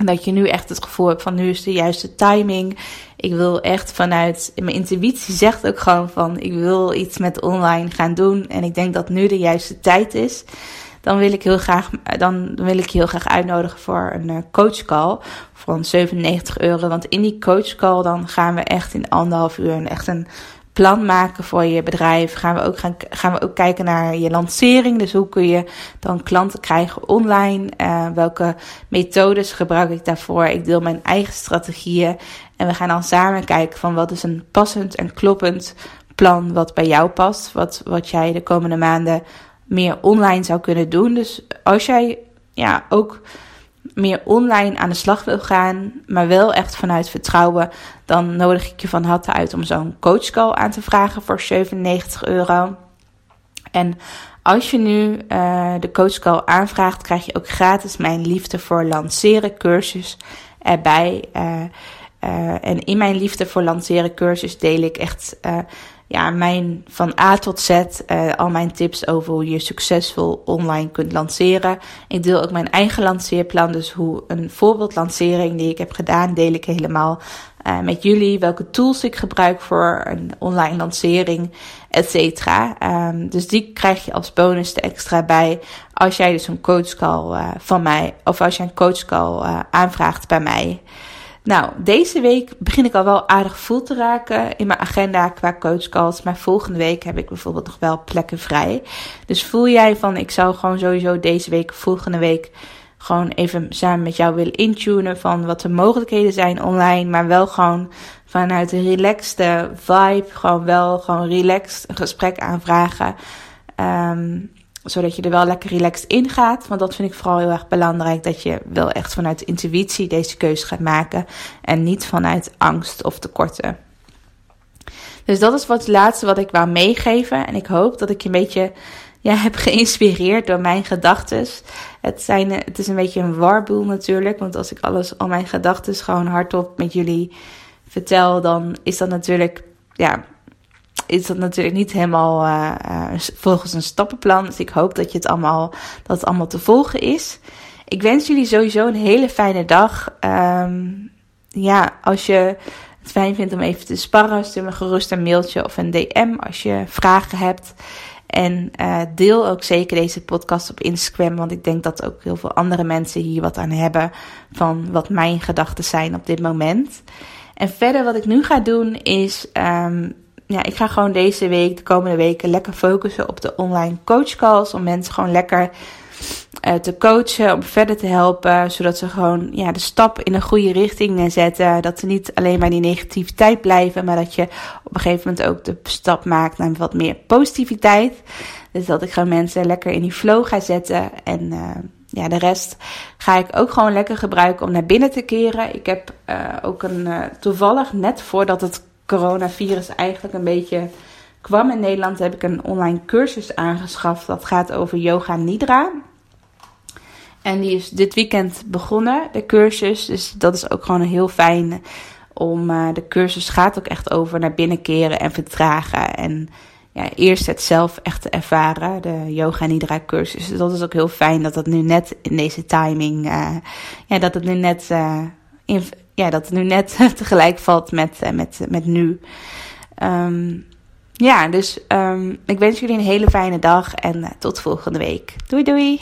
Dat 0.05 0.25
je 0.25 0.31
nu 0.31 0.47
echt 0.47 0.69
het 0.69 0.83
gevoel 0.83 1.07
hebt 1.07 1.21
van 1.21 1.35
nu 1.35 1.49
is 1.49 1.63
de 1.63 1.71
juiste 1.71 2.15
timing. 2.15 2.77
Ik 3.15 3.33
wil 3.33 3.61
echt 3.61 3.91
vanuit 3.91 4.51
mijn 4.55 4.75
intuïtie 4.75 5.35
zegt 5.35 5.67
ook 5.67 5.79
gewoon 5.79 6.09
van 6.09 6.39
ik 6.39 6.53
wil 6.53 6.93
iets 6.93 7.17
met 7.17 7.41
online 7.41 7.91
gaan 7.91 8.13
doen. 8.13 8.47
En 8.47 8.63
ik 8.63 8.75
denk 8.75 8.93
dat 8.93 9.09
nu 9.09 9.27
de 9.27 9.37
juiste 9.37 9.79
tijd 9.79 10.13
is. 10.13 10.43
Dan 11.01 11.17
wil 11.17 11.31
ik 11.31 11.43
heel 11.43 11.57
graag, 11.57 11.89
dan 12.17 12.55
wil 12.55 12.77
ik 12.77 12.89
je 12.89 12.97
heel 12.97 13.07
graag 13.07 13.27
uitnodigen 13.27 13.79
voor 13.79 14.11
een 14.13 14.29
eh, 14.29 14.37
coachcall 14.51 15.17
van 15.53 15.85
97 15.85 16.57
euro. 16.57 16.87
Want 16.87 17.05
in 17.05 17.21
die 17.21 17.39
coachcall 17.39 18.03
dan 18.03 18.27
gaan 18.27 18.55
we 18.55 18.61
echt 18.61 18.93
in 18.93 19.09
anderhalf 19.09 19.57
uur 19.57 19.85
echt 19.85 20.07
een 20.07 20.27
plan 20.73 21.05
maken 21.05 21.43
voor 21.43 21.63
je 21.63 21.83
bedrijf. 21.83 22.33
Gaan 22.33 22.55
we 22.55 22.61
ook, 22.61 22.77
gaan, 22.77 22.95
gaan 23.09 23.31
we 23.33 23.41
ook 23.41 23.55
kijken 23.55 23.85
naar 23.85 24.15
je 24.15 24.29
lancering. 24.29 24.99
Dus 24.99 25.13
hoe 25.13 25.29
kun 25.29 25.47
je 25.47 25.63
dan 25.99 26.23
klanten 26.23 26.59
krijgen 26.59 27.07
online? 27.07 27.69
Uh, 27.77 28.07
welke 28.09 28.55
methodes 28.87 29.51
gebruik 29.51 29.89
ik 29.89 30.05
daarvoor? 30.05 30.45
Ik 30.45 30.65
deel 30.65 30.79
mijn 30.79 31.03
eigen 31.03 31.33
strategieën. 31.33 32.17
En 32.55 32.67
we 32.67 32.73
gaan 32.73 32.87
dan 32.87 33.03
samen 33.03 33.45
kijken 33.45 33.79
van 33.79 33.93
wat 33.93 34.11
is 34.11 34.23
een 34.23 34.43
passend 34.51 34.95
en 34.95 35.13
kloppend 35.13 35.75
plan 36.15 36.53
wat 36.53 36.73
bij 36.73 36.87
jou 36.87 37.09
past. 37.09 37.51
Wat, 37.51 37.81
wat 37.85 38.09
jij 38.09 38.31
de 38.31 38.43
komende 38.43 38.77
maanden 38.77 39.23
meer 39.65 39.97
online 40.01 40.43
zou 40.43 40.59
kunnen 40.59 40.89
doen. 40.89 41.13
Dus 41.13 41.41
als 41.63 41.85
jij 41.85 42.19
ja, 42.51 42.85
ook 42.89 43.21
meer 43.93 44.21
online 44.25 44.77
aan 44.77 44.89
de 44.89 44.95
slag 44.95 45.23
wil 45.23 45.39
gaan, 45.39 45.93
maar 46.05 46.27
wel 46.27 46.53
echt 46.53 46.75
vanuit 46.75 47.09
vertrouwen, 47.09 47.69
dan 48.05 48.35
nodig 48.35 48.71
ik 48.71 48.81
je 48.81 48.87
van 48.87 49.03
harte 49.03 49.33
uit 49.33 49.53
om 49.53 49.63
zo'n 49.63 49.95
coachcall 49.99 50.51
aan 50.51 50.71
te 50.71 50.81
vragen 50.81 51.21
voor 51.21 51.41
97 51.41 52.25
euro. 52.25 52.75
En 53.71 53.97
als 54.41 54.71
je 54.71 54.77
nu 54.77 55.17
uh, 55.29 55.73
de 55.79 55.91
coachcall 55.91 56.41
aanvraagt, 56.45 57.01
krijg 57.01 57.25
je 57.25 57.35
ook 57.35 57.49
gratis 57.49 57.97
mijn 57.97 58.27
liefde 58.27 58.59
voor 58.59 58.85
lanceren 58.85 59.57
cursus 59.57 60.17
erbij. 60.59 61.23
Uh, 61.35 61.61
uh, 62.23 62.65
en 62.65 62.79
in 62.79 62.97
mijn 62.97 63.15
liefde 63.15 63.45
voor 63.45 63.63
lanceren 63.63 64.13
cursus 64.13 64.57
deel 64.57 64.81
ik 64.81 64.97
echt 64.97 65.37
ja, 66.13 66.29
mijn 66.29 66.85
van 66.87 67.19
A 67.19 67.37
tot 67.37 67.59
Z, 67.59 67.69
uh, 67.69 68.33
al 68.33 68.49
mijn 68.49 68.71
tips 68.71 69.07
over 69.07 69.33
hoe 69.33 69.49
je 69.49 69.59
succesvol 69.59 70.41
online 70.45 70.89
kunt 70.91 71.11
lanceren. 71.11 71.79
Ik 72.07 72.23
deel 72.23 72.41
ook 72.41 72.51
mijn 72.51 72.69
eigen 72.69 73.03
lanceerplan, 73.03 73.71
dus 73.71 73.91
hoe 73.91 74.23
een 74.27 74.49
voorbeeldlancering 74.49 75.57
die 75.57 75.69
ik 75.69 75.77
heb 75.77 75.91
gedaan, 75.91 76.33
deel 76.33 76.53
ik 76.53 76.65
helemaal 76.65 77.21
uh, 77.67 77.79
met 77.79 78.03
jullie. 78.03 78.39
Welke 78.39 78.69
tools 78.69 79.03
ik 79.03 79.15
gebruik 79.15 79.61
voor 79.61 80.01
een 80.05 80.31
online 80.39 80.75
lancering, 80.75 81.51
et 81.89 82.09
cetera. 82.09 82.75
Um, 83.09 83.29
dus 83.29 83.47
die 83.47 83.73
krijg 83.73 84.05
je 84.05 84.13
als 84.13 84.33
bonus 84.33 84.75
er 84.75 84.83
extra 84.83 85.23
bij 85.23 85.59
als 85.93 86.17
jij 86.17 86.31
dus 86.31 86.47
een 86.47 86.61
coachcall 86.61 87.31
uh, 87.31 87.47
van 87.57 87.81
mij, 87.81 88.13
of 88.23 88.41
als 88.41 88.57
je 88.57 88.63
een 88.63 88.73
coachcall 88.73 89.63
aanvraagt 89.71 90.27
bij 90.27 90.39
mij. 90.39 90.81
Nou, 91.43 91.71
deze 91.77 92.21
week 92.21 92.51
begin 92.57 92.85
ik 92.85 92.93
al 92.93 93.03
wel 93.03 93.29
aardig 93.29 93.59
vol 93.59 93.83
te 93.83 93.95
raken 93.95 94.57
in 94.57 94.67
mijn 94.67 94.79
agenda 94.79 95.29
qua 95.29 95.55
coachcalls. 95.59 96.21
Maar 96.21 96.37
volgende 96.37 96.77
week 96.77 97.03
heb 97.03 97.17
ik 97.17 97.27
bijvoorbeeld 97.27 97.65
nog 97.65 97.77
wel 97.79 98.03
plekken 98.05 98.39
vrij. 98.39 98.83
Dus 99.25 99.45
voel 99.45 99.67
jij 99.67 99.95
van, 99.95 100.17
ik 100.17 100.31
zou 100.31 100.55
gewoon 100.55 100.79
sowieso 100.79 101.19
deze 101.19 101.49
week, 101.49 101.73
volgende 101.73 102.17
week, 102.17 102.51
gewoon 102.97 103.27
even 103.27 103.65
samen 103.69 104.03
met 104.03 104.15
jou 104.15 104.35
willen 104.35 104.53
intunen 104.53 105.19
van 105.19 105.45
wat 105.45 105.61
de 105.61 105.69
mogelijkheden 105.69 106.33
zijn 106.33 106.63
online. 106.63 107.09
Maar 107.09 107.27
wel 107.27 107.47
gewoon 107.47 107.91
vanuit 108.25 108.71
een 108.71 108.83
relaxte 108.83 109.71
vibe, 109.73 110.25
gewoon 110.29 110.65
wel 110.65 110.99
gewoon 110.99 111.27
relaxed 111.27 111.89
een 111.89 111.95
gesprek 111.95 112.39
aanvragen. 112.39 113.15
Um, 113.75 114.51
zodat 114.83 115.15
je 115.15 115.21
er 115.21 115.29
wel 115.29 115.45
lekker 115.45 115.69
relaxed 115.69 116.09
in 116.09 116.29
gaat. 116.29 116.67
Want 116.67 116.79
dat 116.79 116.95
vind 116.95 117.09
ik 117.09 117.17
vooral 117.17 117.39
heel 117.39 117.49
erg 117.49 117.67
belangrijk. 117.67 118.23
Dat 118.23 118.41
je 118.41 118.61
wel 118.65 118.91
echt 118.91 119.13
vanuit 119.13 119.41
intuïtie 119.41 120.07
deze 120.07 120.37
keuze 120.37 120.65
gaat 120.65 120.79
maken. 120.79 121.25
En 121.61 121.83
niet 121.83 122.05
vanuit 122.05 122.51
angst 122.57 123.03
of 123.03 123.19
tekorten. 123.19 123.77
Dus 125.25 125.39
dat 125.39 125.53
is 125.53 125.65
wat 125.65 125.79
het 125.79 125.87
laatste 125.87 126.25
wat 126.25 126.37
ik 126.37 126.51
wou 126.51 126.67
meegeven. 126.67 127.47
En 127.47 127.55
ik 127.55 127.65
hoop 127.65 127.99
dat 127.99 128.09
ik 128.09 128.21
je 128.21 128.29
een 128.29 128.41
beetje 128.41 128.71
ja, 129.19 129.35
heb 129.35 129.55
geïnspireerd 129.55 130.47
door 130.47 130.59
mijn 130.59 130.83
gedachten. 130.83 131.45
Het, 132.01 132.21
zijn, 132.21 132.51
het 132.51 132.79
is 132.79 132.87
een 132.87 132.95
beetje 132.95 133.21
een 133.21 133.35
warboel 133.35 133.83
natuurlijk. 133.83 134.39
Want 134.39 134.55
als 134.55 134.71
ik 134.71 134.79
alles, 134.79 135.17
al 135.17 135.27
mijn 135.27 135.47
gedachten 135.47 135.95
gewoon 135.95 136.27
hardop 136.27 136.77
met 136.77 136.93
jullie 136.93 137.31
vertel, 137.87 138.41
dan 138.41 138.75
is 138.83 138.97
dat 138.97 139.09
natuurlijk 139.09 139.63
ja, 139.93 140.23
is 141.05 141.25
dat 141.25 141.37
natuurlijk 141.37 141.75
niet 141.75 141.91
helemaal 141.91 142.45
uh, 142.45 143.11
volgens 143.35 143.73
een 143.73 143.83
stappenplan. 143.83 144.45
Dus 144.45 144.59
ik 144.59 144.69
hoop 144.69 144.95
dat, 144.95 145.11
je 145.11 145.17
het 145.17 145.27
allemaal, 145.27 145.73
dat 146.03 146.17
het 146.17 146.25
allemaal 146.25 146.47
te 146.47 146.59
volgen 146.59 146.99
is. 146.99 147.39
Ik 147.87 148.01
wens 148.01 148.27
jullie 148.27 148.45
sowieso 148.45 148.87
een 148.87 148.95
hele 148.95 149.29
fijne 149.29 149.65
dag. 149.65 150.17
Um, 150.19 151.11
ja, 151.49 151.99
als 152.01 152.25
je 152.25 152.55
het 153.01 153.11
fijn 153.11 153.35
vindt 153.35 153.53
om 153.53 153.59
even 153.59 153.85
te 153.85 153.95
sparren, 153.95 154.45
stuur 154.45 154.63
me 154.63 154.71
gerust 154.71 155.11
een 155.11 155.23
mailtje 155.23 155.63
of 155.63 155.77
een 155.77 155.91
DM 155.91 156.35
als 156.39 156.63
je 156.63 156.83
vragen 156.87 157.37
hebt. 157.37 157.73
En 158.27 158.71
uh, 158.81 159.01
deel 159.15 159.47
ook 159.47 159.63
zeker 159.63 159.97
deze 159.97 160.21
podcast 160.21 160.69
op 160.69 160.79
Instagram, 160.79 161.35
want 161.35 161.51
ik 161.51 161.63
denk 161.63 161.83
dat 161.83 162.05
ook 162.05 162.23
heel 162.23 162.35
veel 162.35 162.53
andere 162.53 162.83
mensen 162.83 163.21
hier 163.21 163.41
wat 163.41 163.57
aan 163.57 163.69
hebben 163.69 164.11
van 164.51 164.91
wat 164.91 165.09
mijn 165.09 165.41
gedachten 165.41 165.83
zijn 165.83 166.15
op 166.15 166.25
dit 166.25 166.41
moment. 166.41 167.03
En 167.53 167.69
verder 167.69 168.03
wat 168.03 168.15
ik 168.15 168.25
nu 168.25 168.43
ga 168.43 168.59
doen 168.59 168.93
is 168.95 169.47
um, 169.53 170.13
ja, 170.53 170.63
ik 170.63 170.75
ga 170.75 170.87
gewoon 170.87 171.11
deze 171.11 171.47
week, 171.47 171.77
de 171.77 171.83
komende 171.83 172.17
weken, 172.17 172.49
lekker 172.49 172.73
focussen 172.73 173.29
op 173.29 173.41
de 173.41 173.55
online 173.55 173.95
coachcalls. 174.03 174.73
Om 174.73 174.83
mensen 174.83 175.13
gewoon 175.13 175.31
lekker 175.31 175.69
uh, 176.67 176.73
te 176.73 176.97
coachen, 176.97 177.53
om 177.53 177.63
verder 177.63 177.97
te 177.97 178.05
helpen, 178.05 178.71
zodat 178.71 178.97
ze 178.97 179.07
gewoon 179.07 179.49
ja, 179.51 179.71
de 179.71 179.79
stap 179.79 180.19
in 180.19 180.33
een 180.33 180.41
goede 180.41 180.71
richting 180.71 181.31
zetten. 181.31 181.81
Dat 181.81 181.99
ze 181.99 182.05
niet 182.05 182.31
alleen 182.33 182.59
maar 182.59 182.69
die 182.69 182.79
negativiteit 182.79 183.61
blijven, 183.61 184.05
maar 184.05 184.15
dat 184.15 184.35
je 184.35 184.41
op 184.83 184.95
een 184.95 185.01
gegeven 185.01 185.31
moment 185.31 185.49
ook 185.49 185.63
de 185.65 185.77
stap 185.83 186.25
maakt 186.25 186.57
naar 186.57 186.73
wat 186.73 186.93
meer 186.93 187.15
positiviteit. 187.15 188.21
Dus 188.71 188.85
dat 188.85 189.01
ik 189.01 189.11
gewoon 189.11 189.29
mensen 189.29 189.65
lekker 189.65 189.91
in 189.91 190.01
die 190.01 190.11
flow 190.11 190.45
ga 190.45 190.59
zetten. 190.59 191.11
En 191.23 191.41
uh, 191.41 191.69
ja, 192.07 192.27
de 192.27 192.37
rest 192.37 192.77
ga 193.17 193.37
ik 193.37 193.47
ook 193.51 193.71
gewoon 193.71 193.93
lekker 193.93 194.17
gebruiken 194.17 194.65
om 194.65 194.71
naar 194.71 194.85
binnen 194.85 195.11
te 195.11 195.21
keren. 195.21 195.75
Ik 195.75 195.85
heb 195.85 196.13
uh, 196.29 196.35
ook 196.61 196.83
een 196.83 197.07
toevallig 197.39 197.93
net 197.93 198.21
voordat 198.21 198.61
het 198.61 198.81
coronavirus 199.05 199.87
eigenlijk 199.87 200.33
een 200.33 200.43
beetje 200.43 200.89
kwam 201.43 201.71
in 201.71 201.79
Nederland, 201.79 202.19
heb 202.19 202.33
ik 202.33 202.43
een 202.43 202.63
online 202.63 202.99
cursus 203.05 203.55
aangeschaft. 203.55 204.27
Dat 204.27 204.45
gaat 204.45 204.71
over 204.71 204.97
yoga 204.97 205.35
nidra. 205.35 205.91
En 207.41 207.61
die 207.61 207.75
is 207.75 207.89
dit 207.89 208.13
weekend 208.13 208.63
begonnen, 208.65 209.29
de 209.31 209.45
cursus. 209.45 210.05
Dus 210.05 210.31
dat 210.31 210.55
is 210.55 210.69
ook 210.69 210.85
gewoon 210.85 211.01
heel 211.01 211.27
fijn 211.27 211.83
om. 212.33 212.69
Uh, 212.69 212.93
de 212.93 213.07
cursus 213.07 213.49
gaat 213.49 213.77
ook 213.77 213.87
echt 213.87 214.11
over 214.11 214.39
naar 214.39 214.53
binnen 214.53 214.81
keren 214.81 215.19
en 215.19 215.31
vertragen. 215.31 216.15
En 216.15 216.49
ja, 216.91 217.09
eerst 217.15 217.45
het 217.45 217.61
zelf 217.61 217.99
echt 218.03 218.21
te 218.21 218.29
ervaren, 218.29 219.01
de 219.01 219.33
yoga 219.33 219.65
nidra 219.65 219.99
cursus. 220.05 220.47
Dus 220.47 220.57
dat 220.57 220.73
is 220.73 220.81
ook 220.81 220.93
heel 220.93 221.07
fijn 221.07 221.43
dat 221.43 221.53
dat 221.53 221.65
nu 221.65 221.81
net 221.81 222.15
in 222.21 222.37
deze 222.37 222.65
timing. 222.65 223.25
Uh, 223.25 223.55
ja, 224.07 224.19
dat 224.19 224.33
het 224.33 224.43
nu 224.43 224.53
net. 224.53 224.87
Uh, 224.91 225.23
in, 225.65 225.83
ja, 226.13 226.29
dat 226.29 226.51
nu 226.51 226.63
net 226.63 226.97
tegelijk 227.15 227.59
valt 227.59 227.91
met, 227.91 228.19
met, 228.33 228.59
met 228.69 228.85
nu. 228.85 229.19
Um, 230.03 230.65
ja, 231.13 231.47
dus 231.47 231.79
um, 231.87 232.39
ik 232.45 232.59
wens 232.59 232.79
jullie 232.79 232.97
een 232.97 233.03
hele 233.03 233.29
fijne 233.29 233.59
dag 233.59 233.93
en 233.93 234.35
tot 234.39 234.59
volgende 234.59 234.99
week. 234.99 235.35
Doei 235.47 235.63
doei! 235.63 236.01